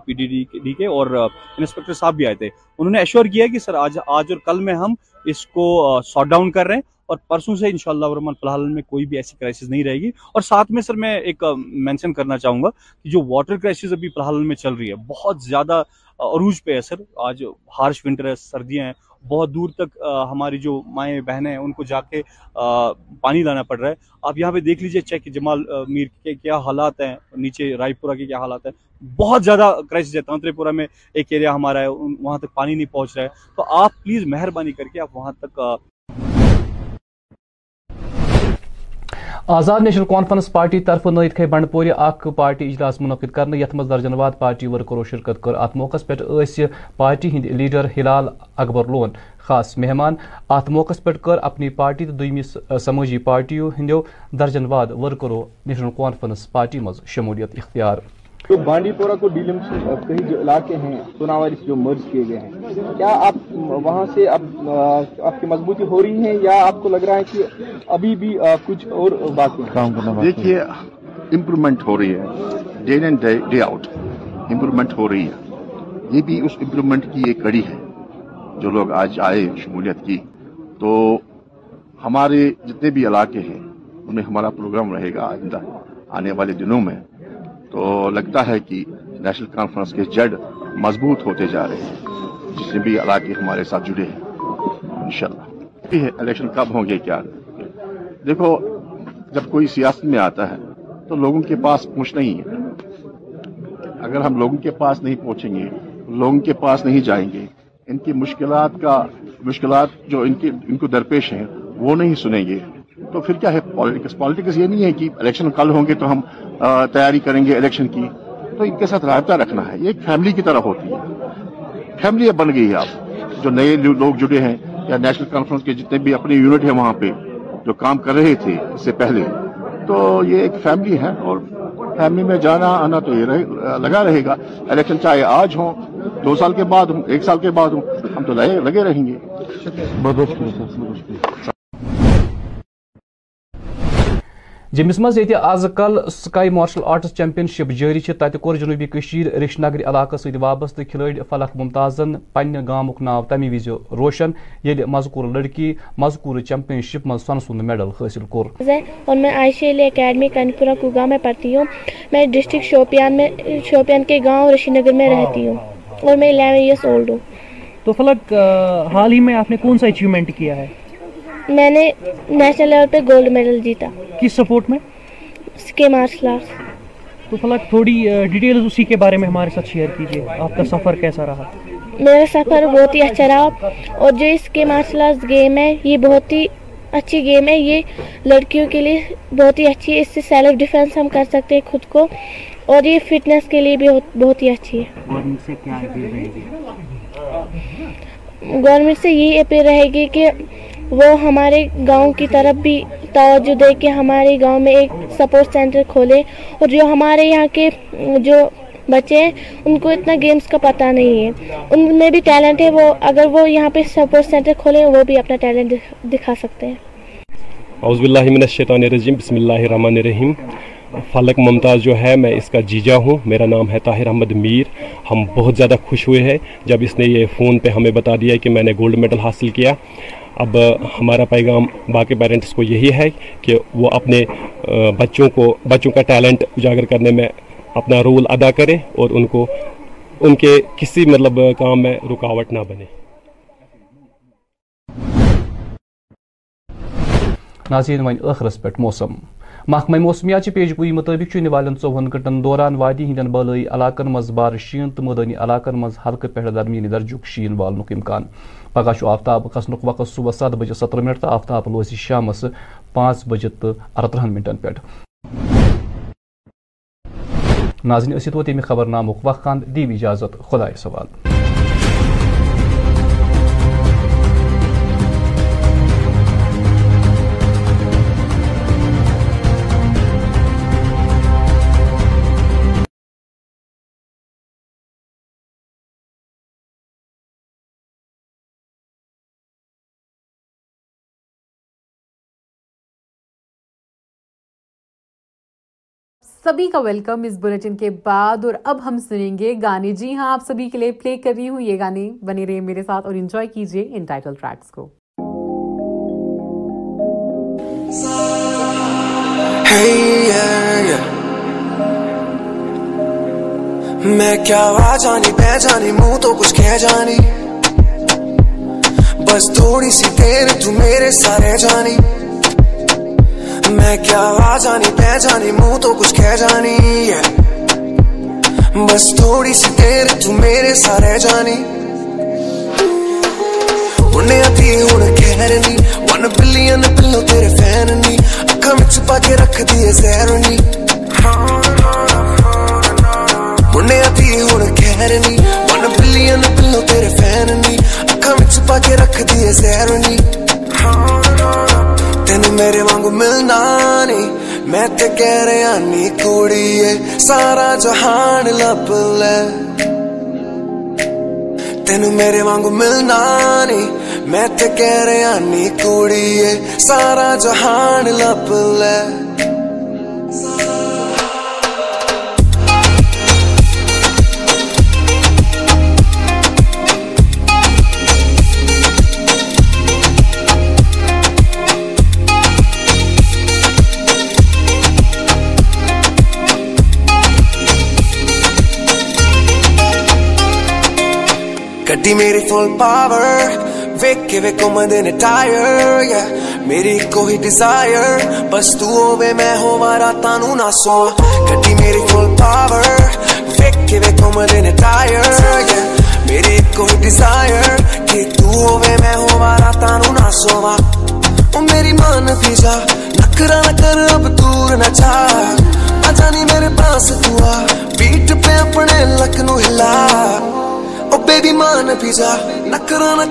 پی 0.05 0.13
ڈی 0.13 0.43
ڈی 0.63 0.73
کے 0.77 0.85
اور 0.97 1.07
انسپیکٹر 1.17 1.93
صاحب 1.93 2.15
بھی 2.15 2.25
آئے 2.25 2.35
تھے 2.35 2.47
انہوں 2.77 2.91
نے 2.91 2.99
ایشور 2.99 3.25
کیا 3.33 3.45
کہ 3.51 3.59
سر 3.59 3.73
آج 3.83 3.97
آج 4.17 4.31
اور 4.31 4.39
کل 4.45 4.59
میں 4.63 4.73
ہم 4.83 4.93
اس 5.33 5.45
کو 5.47 5.99
شاٹ 6.05 6.27
ڈاؤن 6.29 6.51
کر 6.51 6.65
رہے 6.67 6.75
ہیں 6.75 6.81
اور 7.11 7.17
پرسوں 7.27 7.55
سے 7.55 7.67
انشاءاللہ 7.69 8.05
شاء 8.05 8.51
اللہ 8.51 8.73
میں 8.73 8.81
کوئی 8.89 9.05
بھی 9.11 9.17
ایسی 9.17 9.35
کرائسس 9.39 9.69
نہیں 9.69 9.83
رہے 9.83 9.95
گی 10.01 10.09
اور 10.33 10.41
ساتھ 10.47 10.71
میں 10.71 10.81
سر 10.81 10.93
میں 11.03 11.13
ایک 11.19 11.43
مینشن 11.87 12.13
کرنا 12.13 12.37
چاہوں 12.37 12.63
گا 12.63 12.69
کہ 13.03 13.09
جو 13.09 13.21
واٹر 13.33 13.57
کرائسس 13.57 13.93
ابھی 13.93 14.09
فلاح 14.15 14.29
میں 14.51 14.55
چل 14.55 14.73
رہی 14.73 14.89
ہے 14.89 14.95
بہت 15.07 15.41
زیادہ 15.47 15.81
عروج 16.33 16.63
پہ 16.63 16.75
ہے 16.75 16.81
سر 16.81 17.01
آج 17.29 17.43
ہارش 17.79 18.05
ونٹر 18.05 18.27
ہے 18.29 18.35
سردیاں 18.35 18.85
ہیں 18.85 18.93
بہت 19.27 19.53
دور 19.53 19.69
تک 19.77 19.97
ہماری 20.31 20.57
جو 20.59 20.81
مائیں 20.95 21.19
بہنیں 21.25 21.49
ہیں 21.51 21.57
ان 21.57 21.71
کو 21.73 21.83
جا 21.83 21.99
کے 22.01 22.21
پانی 23.21 23.43
لانا 23.43 23.63
پڑ 23.63 23.79
رہا 23.79 23.89
ہے 23.89 23.95
آپ 24.29 24.37
یہاں 24.37 24.51
پہ 24.51 24.59
دیکھ 24.59 24.83
لیجئے 24.83 25.01
چیک 25.01 25.25
جمال 25.33 25.63
میر 25.87 26.07
کے 26.23 26.33
کیا 26.35 26.57
حالات 26.67 26.99
ہیں 27.01 27.15
نیچے 27.37 27.75
رائے 27.77 27.93
پورا 28.01 28.15
کے 28.15 28.25
کیا 28.25 28.39
حالات 28.39 28.65
ہیں 28.65 28.73
بہت 29.17 29.43
زیادہ 29.43 29.71
ہے 30.15 30.21
تانترے 30.21 30.51
پورا 30.51 30.71
میں 30.71 30.87
ایک 31.13 31.31
ایریا 31.33 31.55
ہمارا 31.55 31.81
ہے 31.81 31.87
وہاں 31.87 32.37
تک 32.39 32.53
پانی 32.53 32.75
نہیں 32.75 32.91
پہنچ 32.93 33.15
رہا 33.15 33.23
ہے 33.23 33.55
تو 33.55 33.63
آپ 33.83 33.91
پلیز 34.03 34.25
مہربانی 34.33 34.71
کر 34.71 34.87
کے 34.93 34.99
آپ 35.01 35.15
وہاں 35.17 35.31
تک 35.39 35.59
آزاد 39.53 39.79
نیشنل 39.81 40.03
کانفرنس 40.05 40.51
پارٹی 40.51 40.79
طرف 40.87 41.05
بنڈ 41.05 41.43
بنڈور 41.49 41.85
اخ 42.05 42.25
پارٹی 42.35 42.65
اجلاس 42.69 42.99
منعقد 43.01 43.31
کرنے 43.33 43.57
یت 43.57 43.73
مز 43.75 43.89
درجن 43.89 44.13
واد 44.19 44.31
پارٹی 44.39 44.67
ورکرو 44.73 45.03
شرکت 45.11 45.41
کر 45.43 45.53
ات 45.63 45.75
موقع 45.77 45.97
پہ 46.07 46.13
پارٹی 46.97 47.29
ہند 47.37 47.45
لیڈر 47.61 47.85
ہلال 47.95 48.27
اکبر 48.63 48.87
لون 48.91 49.11
خاص 49.47 49.77
مہمان 49.77 50.15
ات 50.57 50.69
موقع 50.77 50.93
پہ 51.03 51.11
کر 51.25 51.37
اپنی 51.51 51.69
پارٹی 51.81 52.05
تو 52.17 52.77
سماجی 52.85 53.17
پارٹیو 53.31 53.69
ہندو 53.79 54.01
درجن 54.39 54.65
واد 54.73 54.91
ورکرو 55.05 55.43
نیشنل 55.65 55.91
کانفرنس 55.97 56.51
پارٹی 56.51 56.79
مز 56.85 57.01
شمولیت 57.15 57.57
اختیار 57.57 57.97
تو 58.47 58.57
بانڈی 58.65 58.91
پورا 58.97 59.15
کئی 59.21 60.17
جو 60.29 60.39
علاقے 60.41 60.75
ہیں 60.83 60.99
جو 61.67 61.75
مرض 61.75 62.01
کیے 62.11 62.23
گئے 62.27 62.37
ہیں 62.37 62.93
کیا 62.97 63.07
آپ 63.25 63.35
وہاں 63.85 64.05
سے 64.13 64.27
اب 64.35 64.69
آپ 64.69 65.39
کی 65.41 65.47
مضبوطی 65.47 65.83
ہو 65.89 66.01
رہی 66.03 66.25
ہے 66.25 66.33
یا 66.41 66.51
آپ 66.67 66.81
کو 66.83 66.89
لگ 66.89 67.03
رہا 67.07 67.15
ہے 67.17 67.23
کہ 67.31 67.43
ابھی 67.97 68.15
بھی 68.23 68.37
کچھ 68.65 68.87
اور 68.99 69.11
بات 69.35 69.57
دیکھیے 70.21 70.59
امپرومنٹ 70.59 71.83
ہو 71.87 71.97
رہی 71.97 72.15
ہے 72.15 73.61
آؤٹ 73.61 73.87
امپرومنٹ 74.51 74.93
ہو 74.97 75.07
رہی 75.09 75.25
ہے 75.25 75.57
یہ 76.11 76.21
بھی 76.25 76.39
اس 76.45 76.51
امپرومنٹ 76.63 77.05
کی 77.13 77.23
ایک 77.27 77.41
کڑی 77.43 77.61
ہے 77.69 77.75
جو 78.61 78.69
لوگ 78.71 78.91
آج 79.01 79.19
آئے 79.25 79.47
شمولیت 79.63 80.05
کی 80.05 80.17
تو 80.79 80.95
ہمارے 82.05 82.49
جتنے 82.67 82.89
بھی 82.95 83.05
علاقے 83.07 83.39
ہیں 83.49 83.59
ان 83.59 84.15
میں 84.15 84.23
ہمارا 84.23 84.49
پروگرام 84.59 84.93
رہے 84.95 85.13
گا 85.13 85.27
آئندہ 85.27 85.59
آنے 86.17 86.31
والے 86.37 86.53
دنوں 86.61 86.81
میں 86.81 86.95
تو 87.71 88.09
لگتا 88.13 88.45
ہے 88.47 88.59
کہ 88.67 88.83
نیشنل 89.23 89.47
کانفرنس 89.55 89.91
کے 89.93 90.03
جڑ 90.15 90.27
مضبوط 90.85 91.25
ہوتے 91.25 91.47
جا 91.51 91.67
رہے 91.67 91.83
ہیں 91.89 92.57
جس 92.59 92.73
بھی 92.83 92.99
علاقے 92.99 93.33
ہمارے 93.41 93.63
ساتھ 93.71 93.89
جڑے 93.89 94.05
ہیں 94.09 94.19
انشاءاللہ 94.19 95.11
شاء 95.17 95.27
اللہ 95.27 96.09
الیکشن 96.21 96.47
کب 96.55 96.73
ہوں 96.73 96.89
گے 96.89 96.97
کیا 97.05 97.19
دیکھو 98.27 98.55
جب 99.33 99.49
کوئی 99.51 99.67
سیاست 99.75 100.05
میں 100.11 100.19
آتا 100.19 100.49
ہے 100.51 100.55
تو 101.07 101.15
لوگوں 101.23 101.41
کے 101.41 101.55
پاس 101.63 101.85
پہنچنا 101.95 102.21
ہی 102.21 102.39
اگر 104.07 104.21
ہم 104.25 104.37
لوگوں 104.39 104.57
کے 104.63 104.71
پاس 104.81 105.01
نہیں 105.03 105.15
پہنچیں 105.23 105.53
گے 105.55 105.69
لوگوں 106.19 106.39
کے 106.45 106.53
پاس 106.63 106.85
نہیں 106.85 106.99
جائیں 107.11 107.27
گے 107.33 107.45
ان 107.87 107.97
کی 108.05 108.13
مشکلات 108.23 108.81
کا 108.81 109.01
مشکلات 109.49 109.89
جو 110.09 110.21
ان 110.21 110.33
کی 110.41 110.49
ان 110.67 110.77
کو 110.77 110.87
درپیش 110.97 111.31
ہیں 111.33 111.45
وہ 111.79 111.95
نہیں 111.95 112.15
سنیں 112.23 112.45
گے 112.47 112.59
تو 113.13 113.21
پھر 113.21 113.33
کیا 113.41 113.51
ہے 113.53 113.59
پالیٹکس 114.17 114.57
یہ 114.57 114.67
نہیں 114.67 114.83
ہے 114.83 114.91
کہ 114.97 115.07
الیکشن 115.19 115.49
کل 115.59 115.69
ہوں 115.75 115.85
گے 115.87 115.93
تو 116.01 116.11
ہم 116.11 116.21
تیاری 116.93 117.19
کریں 117.27 117.45
گے 117.45 117.55
الیکشن 117.57 117.87
کی 117.95 118.07
تو 118.57 118.63
ان 118.63 118.75
کے 118.79 118.85
ساتھ 118.91 119.05
رابطہ 119.05 119.33
رکھنا 119.41 119.67
ہے 119.71 119.77
یہ 119.79 119.87
ایک 119.87 120.05
فیملی 120.05 120.31
کی 120.31 120.41
طرح 120.49 120.65
ہوتی 120.65 120.91
ہے 120.93 121.97
فیملی 122.01 122.31
بن 122.41 122.53
گئی 122.55 122.69
ہے 122.69 122.75
آپ 122.81 123.41
جو 123.43 123.49
نئے 123.59 123.75
لوگ 124.03 124.15
جڑے 124.19 124.41
ہیں 124.41 124.55
یا 124.87 124.97
نیشنل 124.97 125.27
کانفرنس 125.31 125.63
کے 125.63 125.73
جتنے 125.81 125.97
بھی 126.05 126.13
اپنے 126.13 126.35
یونٹ 126.35 126.63
ہیں 126.63 126.71
وہاں 126.79 126.93
پہ 126.99 127.11
جو 127.65 127.73
کام 127.83 127.97
کر 128.05 128.13
رہے 128.15 128.33
تھے 128.43 128.55
اس 128.73 128.81
سے 128.85 128.91
پہلے 129.01 129.23
تو 129.87 129.97
یہ 130.27 130.39
ایک 130.41 130.61
فیملی 130.63 130.97
ہے 130.99 131.11
اور 131.29 131.37
فیملی 131.97 132.23
میں 132.23 132.37
جانا 132.47 132.67
آنا 132.83 132.99
تو 133.05 133.13
یہ 133.13 133.25
لگا 133.85 134.03
رہے 134.03 134.23
گا 134.25 134.35
الیکشن 134.71 134.99
چاہے 135.03 135.23
آج 135.31 135.55
ہوں 135.59 136.21
دو 136.25 136.35
سال 136.41 136.53
کے 136.59 136.63
بعد 136.73 136.91
ہوں 136.93 137.01
ایک 137.13 137.23
سال 137.29 137.39
کے 137.45 137.51
بعد 137.61 137.69
ہوں 137.77 138.15
ہم 138.17 138.23
تو 138.27 138.33
لگے 138.33 138.83
رہیں 138.83 139.05
گے 139.07 139.17
منٛز 144.77 145.17
ییٚتہِ 145.17 145.35
آج 145.41 145.65
کل 145.75 145.97
سکائی 146.11 146.49
مارشل 146.55 146.81
آرٹس 146.93 147.13
چیمپینشپ 147.17 147.71
جاری 147.77 147.99
جنوبیشنگر 147.99 149.89
علاقہ 149.89 150.17
سابستہ 150.23 150.81
کھِلٲڑۍ 150.91 151.23
فلق 151.29 151.55
ممتازن 151.57 152.11
گامُک 152.67 153.01
ناو 153.01 153.23
تَمہِ 153.29 153.49
وِزِ 153.51 153.75
روشن 153.97 154.31
مزکور 154.95 155.25
لڑکی 155.33 155.73
کون 156.21 157.27
سا 169.77 169.87
مز 169.87 170.27
کیا 170.35 170.53
حاصل 170.53 170.78
میں 171.55 171.69
نے 171.69 171.89
نیشنل 172.29 172.69
لیول 172.69 172.87
پہ 172.91 172.99
گولڈ 173.07 173.27
میڈل 173.33 173.59
جیتا 173.63 173.87
کس 174.21 174.33
سپورٹ 174.35 174.69
میں 174.69 174.77
اس 175.55 175.71
کے 175.75 175.87
مارشل 175.89 176.27
آرٹس 176.27 176.49
تو 177.29 177.37
فلاک 177.41 177.69
تھوڑی 177.69 177.93
ڈیٹیلز 178.33 178.65
اسی 178.65 178.83
کے 178.91 178.95
بارے 179.03 179.17
میں 179.23 179.27
ہمارے 179.27 179.49
ساتھ 179.55 179.67
شیئر 179.69 179.87
کیجئے 179.97 180.25
آپ 180.37 180.55
کا 180.57 180.63
سفر 180.71 180.95
کیسا 181.01 181.25
رہا 181.25 181.49
میرا 181.99 182.23
سفر 182.33 182.65
بہت 182.73 182.95
ہی 182.95 183.01
اچھا 183.01 183.27
رہا 183.27 183.47
اور 183.97 184.11
جو 184.19 184.25
اس 184.33 184.47
کے 184.53 184.65
مارشل 184.73 185.01
آرٹس 185.07 185.27
گیم 185.29 185.57
ہے 185.57 185.73
یہ 185.83 185.97
بہت 186.07 186.31
ہی 186.31 186.45
اچھی 186.99 187.23
گیم 187.25 187.47
ہے 187.47 187.57
یہ 187.57 187.99
لڑکیوں 188.27 188.67
کے 188.69 188.81
لیے 188.81 189.01
بہت 189.37 189.59
ہی 189.59 189.65
اچھی 189.71 189.93
ہے 189.95 189.99
اس 190.01 190.07
سے 190.13 190.21
سیلف 190.27 190.57
ڈیفنس 190.59 190.97
ہم 190.97 191.07
کر 191.13 191.23
سکتے 191.31 191.55
ہیں 191.55 191.69
خود 191.71 191.85
کو 191.91 192.07
اور 192.75 192.83
یہ 192.83 192.99
فٹنس 193.09 193.49
کے 193.49 193.61
لیے 193.61 193.77
بھی 193.77 193.87
بہت 194.17 194.41
ہی 194.43 194.49
اچھی 194.49 194.83
ہے 194.83 195.17
گورنمنٹ 198.41 198.97
سے 199.01 199.11
یہی 199.11 199.39
اپیل 199.39 199.65
رہے 199.67 199.83
گی 199.93 200.05
کہ 200.11 200.29
وہ 200.97 201.05
ہمارے 201.21 201.63
گاؤں 201.87 202.11
کی 202.17 202.27
طرف 202.31 202.61
بھی 202.61 202.81
توجہ 203.13 203.53
دے 203.59 203.73
کے 203.79 203.89
ہمارے 204.01 204.37
گاؤں 204.41 204.59
میں 204.65 204.75
ایک 204.75 204.91
سپورٹ 205.17 205.53
سینٹر 205.53 205.81
کھولے 205.87 206.21
اور 206.59 206.67
جو 206.69 206.83
ہمارے 206.91 207.23
یہاں 207.25 207.45
کے 207.53 207.69
جو 208.25 208.35
بچے 208.91 209.21
ہیں 209.23 209.31
ان 209.65 209.77
کو 209.79 209.89
اتنا 209.89 210.13
گیمز 210.21 210.47
کا 210.51 210.57
پتہ 210.61 210.83
نہیں 210.97 211.25
ہے 211.25 211.55
ان 211.75 211.97
میں 211.97 212.09
بھی 212.11 212.19
ٹیلنٹ 212.25 212.61
ہے 212.61 212.69
وہ 212.79 212.93
اگر 213.09 213.25
وہ 213.31 213.49
یہاں 213.49 213.69
پہ 213.73 213.81
سپورٹ 213.95 214.25
سینٹر 214.29 214.51
کھولیں 214.61 214.85
وہ 214.85 215.03
بھی 215.07 215.17
اپنا 215.17 215.35
ٹیلنٹ 215.41 215.73
دکھا 216.13 216.33
سکتے 216.41 216.67
ہیں 216.67 217.17
اعوذ 217.81 217.99
باللہ 218.01 218.23
من 218.29 218.41
الشیطان 218.49 218.83
الرجیم 218.83 219.15
بسم 219.19 219.35
اللہ 219.35 219.65
الرحمن 219.65 219.97
الرحیم 219.97 220.33
فلک 221.11 221.39
ممتاز 221.39 221.81
جو 221.81 221.97
ہے 221.97 222.15
میں 222.15 222.31
اس 222.35 222.49
کا 222.49 222.59
جیجا 222.67 222.95
ہوں 223.05 223.17
میرا 223.29 223.45
نام 223.49 223.69
ہے 223.71 223.79
طاہر 223.83 224.07
احمد 224.07 224.31
میر 224.43 224.67
ہم 225.09 225.23
بہت 225.35 225.55
زیادہ 225.57 225.75
خوش 225.89 226.07
ہوئے 226.07 226.21
ہیں 226.23 226.37
جب 226.71 226.81
اس 226.85 226.97
نے 226.99 227.05
یہ 227.05 227.25
فون 227.37 227.59
پہ 227.63 227.69
ہمیں 227.75 227.89
بتا 227.97 228.15
دیا 228.21 228.35
کہ 228.43 228.49
میں 228.49 228.63
نے 228.63 228.71
گولڈ 228.79 228.97
میڈل 228.99 229.19
حاصل 229.19 229.49
کیا 229.59 229.73
اب 230.45 230.55
ہمارا 230.99 231.25
پیغام 231.29 231.65
باقی 231.93 232.15
پیرنٹس 232.19 232.53
کو 232.53 232.63
یہی 232.63 232.91
ہے 232.93 233.09
کہ 233.41 233.57
وہ 233.81 233.89
اپنے 233.93 234.23
بچوں 234.97 235.29
کو 235.35 235.53
بچوں 235.69 235.91
کا 235.91 236.01
ٹیلنٹ 236.11 236.43
اجاگر 236.57 236.85
کرنے 236.89 237.11
میں 237.19 237.27
اپنا 237.81 238.01
رول 238.03 238.25
ادا 238.35 238.51
کرے 238.59 238.77
اور 238.97 239.09
ان 239.15 239.27
کو 239.33 239.45
ان 240.19 240.35
کے 240.35 240.55
کسی 240.77 241.05
مطلب 241.09 241.39
کام 241.59 241.81
میں 241.81 241.97
رکاوٹ 242.11 242.51
نہ 242.53 242.59
بنے 242.69 242.85
ناظرین 247.71 248.05
پہ 248.61 248.67
موسم 248.81 249.13
محکمہ 249.71 249.97
موسمیات 250.01 250.45
پیش 250.53 250.71
گوئی 250.77 250.91
مطابق 250.91 251.35
والن 251.51 251.75
چوہن 251.81 252.05
گنٹن 252.13 252.43
دوران 252.43 252.75
وادی 252.75 253.03
ہند 253.05 253.27
بالائی 253.33 253.65
علاقن 253.73 254.07
مز 254.11 254.31
بار 254.39 254.55
شین 254.67 254.89
تو 254.91 255.03
مدنی 255.03 255.33
علاقن 255.45 255.75
مز 255.79 255.97
حلقہ 256.05 256.27
پہ 256.35 256.39
درمیانی 256.55 256.87
درج 256.93 257.13
شین 257.33 257.53
والنک 257.59 257.91
امکان 257.95 258.23
پگہ 258.73 258.91
آفتاب 259.11 259.47
کھسن 259.53 259.73
وقت 259.83 260.01
صبح 260.15 260.31
ست 260.39 260.55
بجے 260.63 260.73
سترہ 260.79 261.01
منٹ 261.03 261.21
تو 261.21 261.27
آفتاب 261.29 261.67
لوزی 261.75 261.95
شام 262.07 262.29
پانچ 262.93 263.23
بجے 263.29 263.49
تو 263.59 263.73
ارترہ 264.01 264.25
منٹن 264.25 264.57
پہ 264.61 264.69
ناظرین 267.93 268.15
اسی 268.15 268.61
خبر 268.67 268.85
نامک 268.97 269.25
وقت 269.27 269.47
اجازت 269.77 270.41
خدا 270.49 270.75
سوال 270.77 271.37
سبھی 296.43 296.67
کا 296.71 296.79
ویلکم 296.79 297.23
اس 297.27 297.33
بلٹن 297.41 297.75
کے 297.77 297.89
بعد 298.03 298.43
اور 298.45 298.53
اب 298.71 298.83
ہم 298.85 298.97
سنیں 299.07 299.37
گے 299.37 299.53
گانے 299.61 299.91
جی 300.01 300.13
ہاں 300.15 300.31
آپ 300.33 300.45
سبھی 300.47 300.69
کے 300.69 300.77
لیے 300.77 300.91
پلے 301.01 301.15
کر 301.23 301.33
رہی 301.35 301.47
ہوں 301.49 301.61
یہ 301.61 301.79
گانے 301.79 302.09
بنے 302.25 302.45
رہے 302.45 302.59
میرے 302.67 302.83
ساتھ 302.83 303.05
اور 303.05 303.15
انجوائے 303.15 303.47
کیجیے 303.53 303.87
ان 303.97 304.05
ٹائٹل 304.11 304.33
ٹریکس 304.41 304.71
کو 304.71 304.87
میں 314.17 314.35
کیا 314.45 314.95
جانی 315.03 315.31
جانی 315.61 315.91
منہ 315.91 316.15
تو 316.21 316.33
کچھ 316.39 316.53
کہہ 316.61 316.77
جانی 316.81 317.17
بس 319.31 319.49
تھوڑی 319.59 319.89
سی 319.97 320.09
دیر 320.21 320.59
تو 320.65 320.71
میرے 320.79 321.11
سارے 321.21 321.55
جانی 321.67 321.95
میں 323.77 323.95
کیا 324.03 324.23
جانی 324.63 324.89
جانی 325.23 325.51
منہ 325.51 325.77
تو 325.81 325.93
رکھ 326.01 326.41
سنی 330.81 331.53
ون 336.09 336.27
فین 336.37 336.79
نی 338.03 338.15
اکھا 338.51 338.73
میں 338.79 338.87
چھپا 338.93 339.17
کے 339.23 339.35
رکھ 339.37 339.61
دیے 339.71 339.91
ہاں 350.81 351.18
تین 352.29 352.43
میرے 352.57 352.81
واگ 352.89 353.05
ملنا 353.19 353.61
نی 354.09 354.17
می 354.71 354.79
تہ 354.97 355.29
رہے 355.47 355.63
آنی 355.75 356.07
کو 356.21 356.33
سارا 357.27 357.71
جہان 357.83 358.45
لب 358.59 358.91
لپ 359.19 359.81
لو 362.01 362.11
میرے 362.19 362.41
واگ 362.49 362.65
ملنا 362.81 363.21
نی 363.69 363.79
میت 364.31 364.59
کہہ 364.77 365.01
رہا 365.09 365.31
نی 365.49 365.67
کوڑی 365.81 366.29
ہے 366.43 366.53
سارا 366.87 367.33
جہان 367.45 368.05
لب 368.19 368.53
ل 368.81 369.27
سو 392.03 392.59
میری 411.67 411.93
من 412.03 412.33
پی 412.41 412.55
جا 412.55 412.75
کر 413.37 413.51
بدر 413.65 414.75
نچا 414.77 415.25
جی 416.31 416.43
میرے 416.49 416.69
پاس 416.77 417.05
پوا 417.23 417.53
بیٹ 417.97 418.27
پے 418.45 418.53
اپنے 418.63 418.97
لک 419.19 419.39
نو 419.47 419.55
ہلا 419.63 419.93
ماں 421.11 421.81
جا 422.13 422.35
نا 422.71 423.25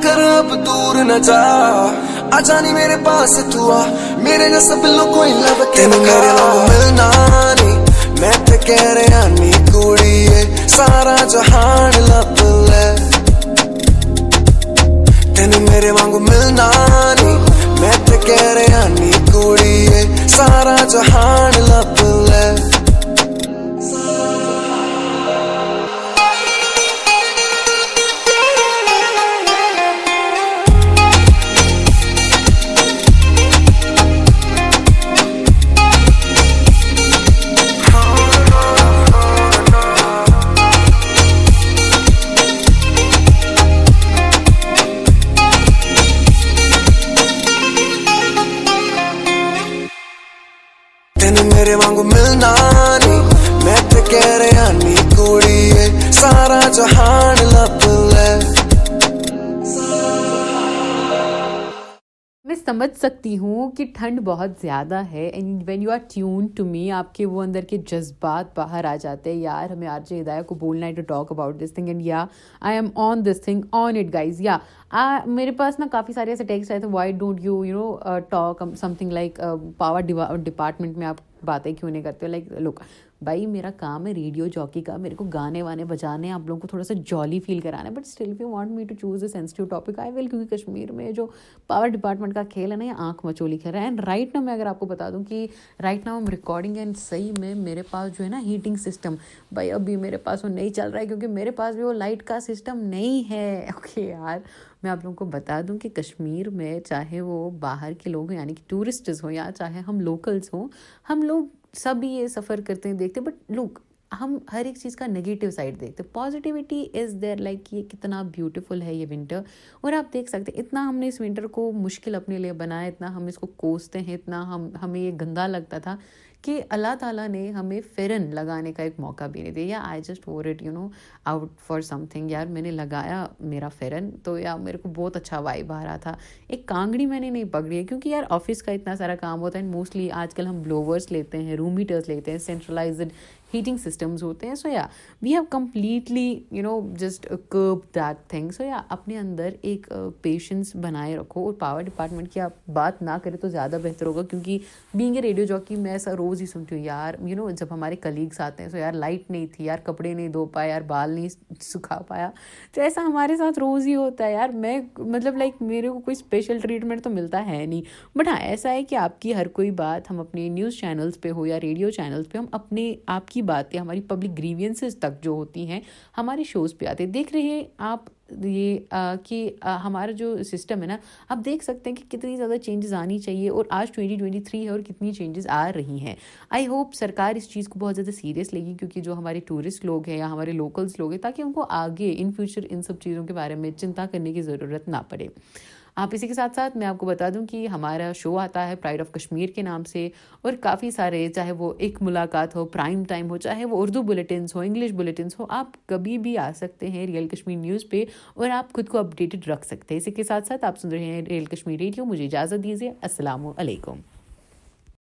نور 0.64 0.94
نہ 1.08 1.18
جا 1.26 1.42
آ 2.32 2.38
جانی 2.46 2.72
میرے 2.76 2.96
پاس 3.04 3.38
آ 3.56 3.82
میرے 4.24 4.48
نا 4.52 4.60
سب 4.68 4.84
لوگ 4.84 5.14
تے 8.46 8.56
کہہ 8.66 8.82
رہے 8.94 9.04
ہانی 9.14 9.50
گوڑی 9.72 10.18
سارا 10.76 11.16
جہان 11.32 11.90
لے 12.08 12.86
ل 15.50 15.58
میرے 15.70 15.90
وانگو 15.98 16.18
ملنا 16.18 16.68
تے 18.06 18.16
کہہ 18.26 18.42
رہے 18.56 18.64
ہنی 18.82 19.10
کوڑی 19.30 19.86
سارا 20.36 20.76
جہان 20.92 21.52
لے 21.66 22.67
جذبات 51.38 52.38
باہر 68.56 68.84
آ 68.84 68.96
جاتے 69.00 69.32
ہیں 69.32 69.40
یار 69.40 69.70
ہمیں 69.70 69.86
آر 69.86 70.00
جے 70.08 70.20
ہدایہ 70.20 70.42
کو 70.42 70.54
بولنا 70.54 70.86
ہے 70.86 71.94
میرے 75.26 75.50
پاس 75.56 75.78
نا 75.78 75.86
کافی 75.92 76.12
سارے 76.12 76.30
ایسے 76.30 76.44
ٹیکسٹ 76.44 76.70
آئے 76.70 76.80
تھے 76.80 76.88
why 76.90 77.12
don't 77.22 77.40
you 77.44 77.64
you 77.64 77.78
know 77.78 78.18
talk 78.28 78.62
something 78.98 79.10
like 79.12 79.40
power 79.78 80.36
department 80.44 80.96
میں 80.98 81.06
آپ 81.06 81.16
باتیں 81.44 81.72
کیوں 81.74 81.90
نہیں 81.90 82.02
کرتے 82.02 82.26
ہو 82.26 82.30
لائک 82.30 82.52
لک 82.60 82.80
بھائی 83.24 83.46
میرا 83.46 83.70
کام 83.76 84.06
ہے 84.06 84.12
ریڈیو 84.14 84.46
جاکی 84.54 84.80
کا 84.84 84.96
میرے 84.96 85.14
کو 85.16 85.24
گانے 85.34 85.62
وانے 85.62 85.84
بجانے 85.88 86.26
ہیں 86.26 86.34
آپ 86.34 86.40
لوگوں 86.46 86.60
کو 86.60 86.66
تھوڑا 86.68 86.84
سا 86.84 86.94
جالی 87.10 87.38
فیل 87.46 87.60
کرانا 87.60 87.88
ہے 87.88 87.94
but 87.94 88.06
still 88.06 88.32
you 88.40 88.48
want 88.50 88.70
me 88.72 88.84
to 88.88 88.94
choose 89.00 89.22
a 89.22 89.28
sensitive 89.28 89.64
topic 89.70 89.98
I 90.00 90.10
will 90.14 90.26
کیونکہ 90.26 90.56
کشمیر 90.56 90.92
میں 90.98 91.10
جو 91.12 91.26
پاور 91.66 91.88
ڈپارٹمنٹ 91.96 92.34
کا 92.34 92.42
کھیل 92.50 92.72
ہے 92.72 92.76
نا 92.76 92.84
یہ 92.84 93.00
آنکھ 93.06 93.24
مچولی 93.26 93.58
کھیل 93.58 93.72
رہا 93.72 93.80
ہے 93.80 93.84
اینڈ 93.86 94.00
رائٹ 94.06 94.34
نا 94.34 94.40
میں 94.40 94.54
اگر 94.54 94.66
آپ 94.66 94.78
کو 94.80 94.86
بتا 94.86 95.08
دوں 95.12 95.22
کہ 95.28 95.46
رائٹ 95.82 96.06
نا 96.06 96.16
ہم 96.16 96.28
ریکارڈنگ 96.32 96.76
اینڈ 96.76 96.96
صحیح 96.98 97.32
میں 97.40 97.54
میرے 97.54 97.82
پاس 97.90 98.16
جو 98.18 98.24
ہے 98.24 98.28
نا 98.30 98.42
ہیٹنگ 98.46 98.76
سسٹم 98.86 99.14
بھائی 99.54 99.72
ابھی 99.72 99.96
میرے 100.06 100.16
پاس 100.24 100.44
وہ 100.44 100.48
نہیں 100.50 100.70
چل 100.76 100.90
رہا 100.92 101.00
ہے 101.00 101.06
کیونکہ 101.06 101.26
میرے 101.40 101.50
پاس 101.60 101.74
بھی 101.74 101.84
وہ 101.84 101.92
لائٹ 101.92 102.22
کا 102.26 102.40
سسٹم 102.48 102.78
نہیں 102.94 103.30
ہے 103.30 103.48
اوکے 103.74 104.08
یار 104.08 104.38
میں 104.82 104.90
آپ 104.90 105.04
لوگوں 105.04 105.16
کو 105.16 105.24
بتا 105.30 105.60
دوں 105.68 105.78
کہ 105.82 105.88
کشمیر 105.94 106.50
میں 106.60 106.78
چاہے 106.88 107.20
وہ 107.20 107.48
باہر 107.60 107.92
کے 108.02 108.10
لوگ 108.10 108.32
یعنی 108.32 108.54
کہ 108.54 108.68
ٹورسٹز 108.70 109.24
ہوں 109.24 109.32
یا 109.32 109.50
چاہے 109.58 109.80
ہم 109.88 110.00
لوکلس 110.00 110.52
ہوں 110.54 110.68
ہم 111.10 111.22
لوگ 111.22 111.46
سب 111.76 112.04
یہ 112.04 112.26
سفر 112.28 112.60
کرتے 112.66 112.88
ہیں 112.88 112.96
دیکھتے 112.96 113.20
بٹ 113.20 113.50
لک 113.56 113.78
ہم 114.20 114.36
ہر 114.52 114.64
ایک 114.66 114.76
چیز 114.82 114.94
کا 114.96 115.06
نگیٹیو 115.06 115.50
سائڈ 115.50 115.80
دیکھتے 115.80 116.02
پازیٹیوٹی 116.12 116.84
از 117.00 117.14
دیر 117.22 117.36
لائک 117.40 117.72
یہ 117.74 117.82
کتنا 117.90 118.22
بیوٹیفل 118.36 118.82
ہے 118.82 118.94
یہ 118.94 119.06
ونٹر 119.10 119.40
اور 119.80 119.92
آپ 119.92 120.12
دیکھ 120.14 120.30
سکتے 120.30 120.52
اتنا 120.60 120.84
ہم 120.88 120.96
نے 120.98 121.08
اس 121.08 121.20
ونٹر 121.20 121.46
کو 121.58 121.70
مشکل 121.80 122.14
اپنے 122.14 122.38
لیے 122.38 122.52
بنایا 122.62 122.86
اتنا 122.88 123.14
ہم 123.16 123.26
اس 123.26 123.38
کو 123.38 123.46
کوستے 123.56 123.98
ہیں 124.06 124.14
اتنا 124.14 124.42
ہم 124.54 124.68
ہمیں 124.82 124.98
یہ 125.00 125.10
گندا 125.20 125.46
لگتا 125.46 125.78
تھا 125.82 125.96
کہ 126.42 126.60
اللہ 126.70 126.94
تعالیٰ 127.00 127.26
نے 127.28 127.48
ہمیں 127.52 127.80
فرن 127.94 128.24
لگانے 128.34 128.72
کا 128.72 128.82
ایک 128.82 128.98
موقع 129.00 129.26
بھی 129.32 129.40
نہیں 129.42 129.52
دیا 129.52 129.64
یا 129.68 129.80
I 129.86 130.02
just 130.08 130.28
wore 130.28 130.44
it 130.48 130.62
you 130.62 130.72
know 130.72 130.86
out 131.30 131.48
for 131.66 131.80
something 132.10 132.30
یار 132.30 132.46
میں 132.56 132.62
نے 132.62 132.70
لگایا 132.70 133.24
میرا 133.40 133.68
فرن 133.78 134.10
تو 134.24 134.36
یا 134.38 134.54
میرے 134.64 134.78
کو 134.82 134.88
بہت 134.96 135.16
اچھا 135.16 135.38
وائب 135.48 135.72
آ 135.72 135.82
رہا 135.84 135.96
تھا 136.02 136.14
ایک 136.48 136.64
کانگڑی 136.66 137.06
میں 137.06 137.20
نے 137.20 137.30
نہیں 137.30 137.44
پکڑی 137.52 137.76
ہے 137.78 137.84
کیونکہ 137.84 138.08
یار 138.08 138.24
آفس 138.36 138.62
کا 138.62 138.72
اتنا 138.72 138.94
سارا 138.98 139.14
کام 139.20 139.40
ہوتا 139.40 139.58
ہے 139.58 139.62
اینڈ 139.64 139.74
موسٹلی 139.74 140.10
آج 140.20 140.34
کل 140.34 140.46
ہم 140.46 140.62
بلوورس 140.62 141.10
لیتے 141.12 141.38
ہیں 141.44 141.56
روم 141.56 141.78
ہیٹرس 141.78 142.08
لیتے 142.08 142.30
ہیں 142.30 142.38
سینٹرلائزڈ 142.46 143.12
ہیٹنگ 143.54 143.76
سسٹمز 143.84 144.22
ہوتے 144.22 144.46
ہیں 144.46 144.54
so 144.54 144.68
yeah 144.68 144.86
we 145.22 145.30
have 145.34 145.42
completely 145.50 146.28
you 146.52 146.62
know 146.62 146.78
just 146.98 147.26
curb 147.50 147.84
that 147.94 148.28
thing 148.30 148.50
so 148.56 148.64
yeah 148.64 148.80
اپنے 148.88 149.18
اندر 149.18 149.50
ایک 149.62 149.86
پیشنس 150.22 150.72
uh, 150.76 150.82
بنائے 150.82 151.16
رکھو 151.16 151.44
اور 151.44 151.52
پاور 151.58 151.82
ڈپارٹمنٹ 151.82 152.32
کی 152.32 152.40
آپ 152.40 152.68
بات 152.72 153.00
نہ 153.02 153.10
کریں 153.24 153.36
تو 153.42 153.48
زیادہ 153.48 153.78
بہتر 153.82 154.06
ہوگا 154.06 154.22
کیونکہ 154.30 154.58
بینگ 154.96 155.16
اے 155.16 155.22
ریڈیو 155.22 155.44
جاکی 155.48 155.76
میں 155.76 155.90
ایسا 155.92 156.14
روز 156.18 156.40
ہی 156.40 156.46
سنتی 156.46 156.74
ہوں 156.74 156.82
یار 156.84 157.14
یو 157.28 157.36
نو 157.36 157.48
جب 157.50 157.66
ہمارے 157.70 157.96
کلیگس 158.02 158.40
آتے 158.40 158.62
ہیں 158.62 158.70
سو 158.70 158.78
یار 158.78 158.92
لائٹ 158.92 159.30
نہیں 159.30 159.46
تھی 159.56 159.64
یار 159.64 159.78
کپڑے 159.84 160.12
نہیں 160.12 160.28
دھو 160.36 160.44
پائے 160.58 160.68
یار 160.70 160.80
بال 160.86 161.10
نہیں 161.10 161.28
سکھا 161.62 161.98
پایا 162.08 162.28
تو 162.74 162.80
ایسا 162.82 163.02
ہمارے 163.06 163.36
ساتھ 163.36 163.58
روز 163.58 163.86
ہی 163.86 163.94
ہوتا 163.94 164.26
ہے 164.26 164.32
یار 164.32 164.48
میں 164.54 164.78
مطلب 164.98 165.36
لائک 165.36 165.62
میرے 165.62 165.88
کو 165.88 165.98
کوئی 166.00 166.14
اسپیشل 166.18 166.58
ٹریٹمنٹ 166.62 167.04
تو 167.04 167.10
ملتا 167.10 167.44
ہے 167.46 167.64
نہیں 167.64 168.16
بٹ 168.18 168.28
ہاں 168.28 168.38
ایسا 168.40 168.70
ہے 168.72 168.82
کہ 168.90 168.94
آپ 169.06 169.20
کی 169.22 169.34
ہر 169.34 169.48
کوئی 169.58 169.70
بات 169.84 170.10
ہم 170.10 170.20
اپنے 170.20 170.48
نیوز 170.48 170.78
چینلس 170.80 171.20
پہ 171.22 171.30
ہو 171.36 171.46
یا 171.46 171.60
ریڈیو 171.60 171.90
چینلس 171.96 172.30
پہ 172.32 172.38
ہم 172.38 172.46
اپنے 172.52 172.92
آپ 173.06 173.28
کی 173.28 173.37
کی 173.38 173.42
باتیں 173.46 173.78
ہماری 173.78 174.00
پبلک 174.08 174.38
گریوینسز 174.38 174.96
تک 175.00 175.22
جو 175.22 175.30
ہوتی 175.30 175.66
ہیں 175.70 175.80
ہمارے 176.18 176.44
شوز 176.44 176.76
پہ 176.78 176.86
آتے 176.86 177.06
دیکھ 177.18 177.32
رہے 177.32 177.40
ہیں 177.42 177.62
آپ 177.92 178.08
یہ 178.44 178.92
کہ 179.24 179.38
ہمارا 179.84 180.10
جو 180.18 180.26
سسٹم 180.50 180.82
ہے 180.82 180.86
نا 180.86 180.96
آپ 181.28 181.44
دیکھ 181.44 181.64
سکتے 181.64 181.90
ہیں 181.90 181.96
کہ 181.96 182.10
کتنی 182.16 182.36
زیادہ 182.36 182.56
چینجز 182.64 182.92
آنی 183.02 183.18
چاہیے 183.26 183.48
اور 183.50 183.64
آج 183.78 183.90
ٹوئنٹی 183.94 184.16
ٹوئنٹی 184.18 184.40
تھری 184.48 184.62
ہے 184.64 184.68
اور 184.70 184.80
کتنی 184.88 185.12
چینجز 185.18 185.46
آ 185.60 185.62
رہی 185.76 185.98
ہیں 186.06 186.14
آئی 186.58 186.66
ہوپ 186.74 186.94
سرکار 186.98 187.34
اس 187.42 187.48
چیز 187.52 187.68
کو 187.68 187.78
بہت 187.78 187.94
زیادہ 187.96 188.10
سیریس 188.20 188.52
لے 188.54 188.64
گی 188.66 188.74
کیونکہ 188.80 189.00
جو 189.08 189.14
ہمارے 189.18 189.40
ٹورسٹ 189.48 189.84
لوگ 189.90 190.08
ہیں 190.08 190.18
یا 190.18 190.30
ہمارے 190.32 190.52
لوکلس 190.62 190.98
لوگ 190.98 191.10
ہیں 191.12 191.18
تاکہ 191.28 191.42
ان 191.42 191.52
کو 191.52 191.66
آگے 191.82 192.14
ان 192.18 192.32
فیوچر 192.36 192.66
ان 192.70 192.82
سب 192.88 192.98
چیزوں 193.04 193.26
کے 193.26 193.32
بارے 193.40 193.54
میں 193.64 193.70
چنتا 193.80 194.06
کرنے 194.12 194.32
کی 194.32 194.42
ضرورت 194.52 194.88
نہ 194.88 195.02
پڑے 195.08 195.26
آپ 195.98 196.08
اسی 196.12 196.26
کے 196.28 196.34
ساتھ 196.34 196.54
ساتھ 196.54 196.76
میں 196.76 196.86
آپ 196.86 196.98
کو 196.98 197.06
بتا 197.06 197.28
دوں 197.34 197.44
کہ 197.50 197.66
ہمارا 197.68 198.10
شو 198.16 198.36
آتا 198.38 198.66
ہے 198.68 198.74
پرائڈ 198.82 199.00
آف 199.00 199.10
کشمیر 199.12 199.48
کے 199.54 199.62
نام 199.68 199.84
سے 199.84 200.06
اور 200.42 200.52
کافی 200.62 200.90
سارے 200.96 201.26
چاہے 201.34 201.52
وہ 201.62 201.72
ایک 201.86 201.96
ملاقات 202.08 202.54
ہو 202.56 202.64
پرائم 202.76 203.02
ٹائم 203.08 203.30
ہو 203.30 203.36
چاہے 203.46 203.64
وہ 203.70 203.80
اردو 203.82 204.02
بلیٹنس 204.10 204.54
ہو 204.56 204.60
انگلش 204.60 204.90
بلیٹنس 204.98 205.38
ہو 205.40 205.46
آپ 205.58 205.72
کبھی 205.88 206.16
بھی 206.28 206.36
آ 206.42 206.48
سکتے 206.56 206.90
ہیں 206.90 207.06
ریئل 207.06 207.26
کشمیر 207.32 207.56
نیوز 207.60 207.88
پہ 207.90 208.02
اور 208.34 208.50
آپ 208.58 208.72
خود 208.74 208.88
کو 208.88 208.98
اپڈیٹڈ 208.98 209.48
رکھ 209.48 209.66
سکتے 209.66 209.94
ہیں 209.94 210.00
اسی 210.00 210.10
کے 210.20 210.24
ساتھ 210.28 210.46
ساتھ 210.48 210.64
آپ 210.64 210.78
سن 210.80 210.92
رہے 210.92 211.04
ہیں 211.12 211.22
ریئل 211.30 211.44
کشمیر 211.56 211.78
ریڈیو 211.80 212.04
مجھے 212.12 212.24
اجازت 212.26 212.62
دیجیے 212.64 212.92
السلام 213.10 213.46
علیکم 213.56 214.00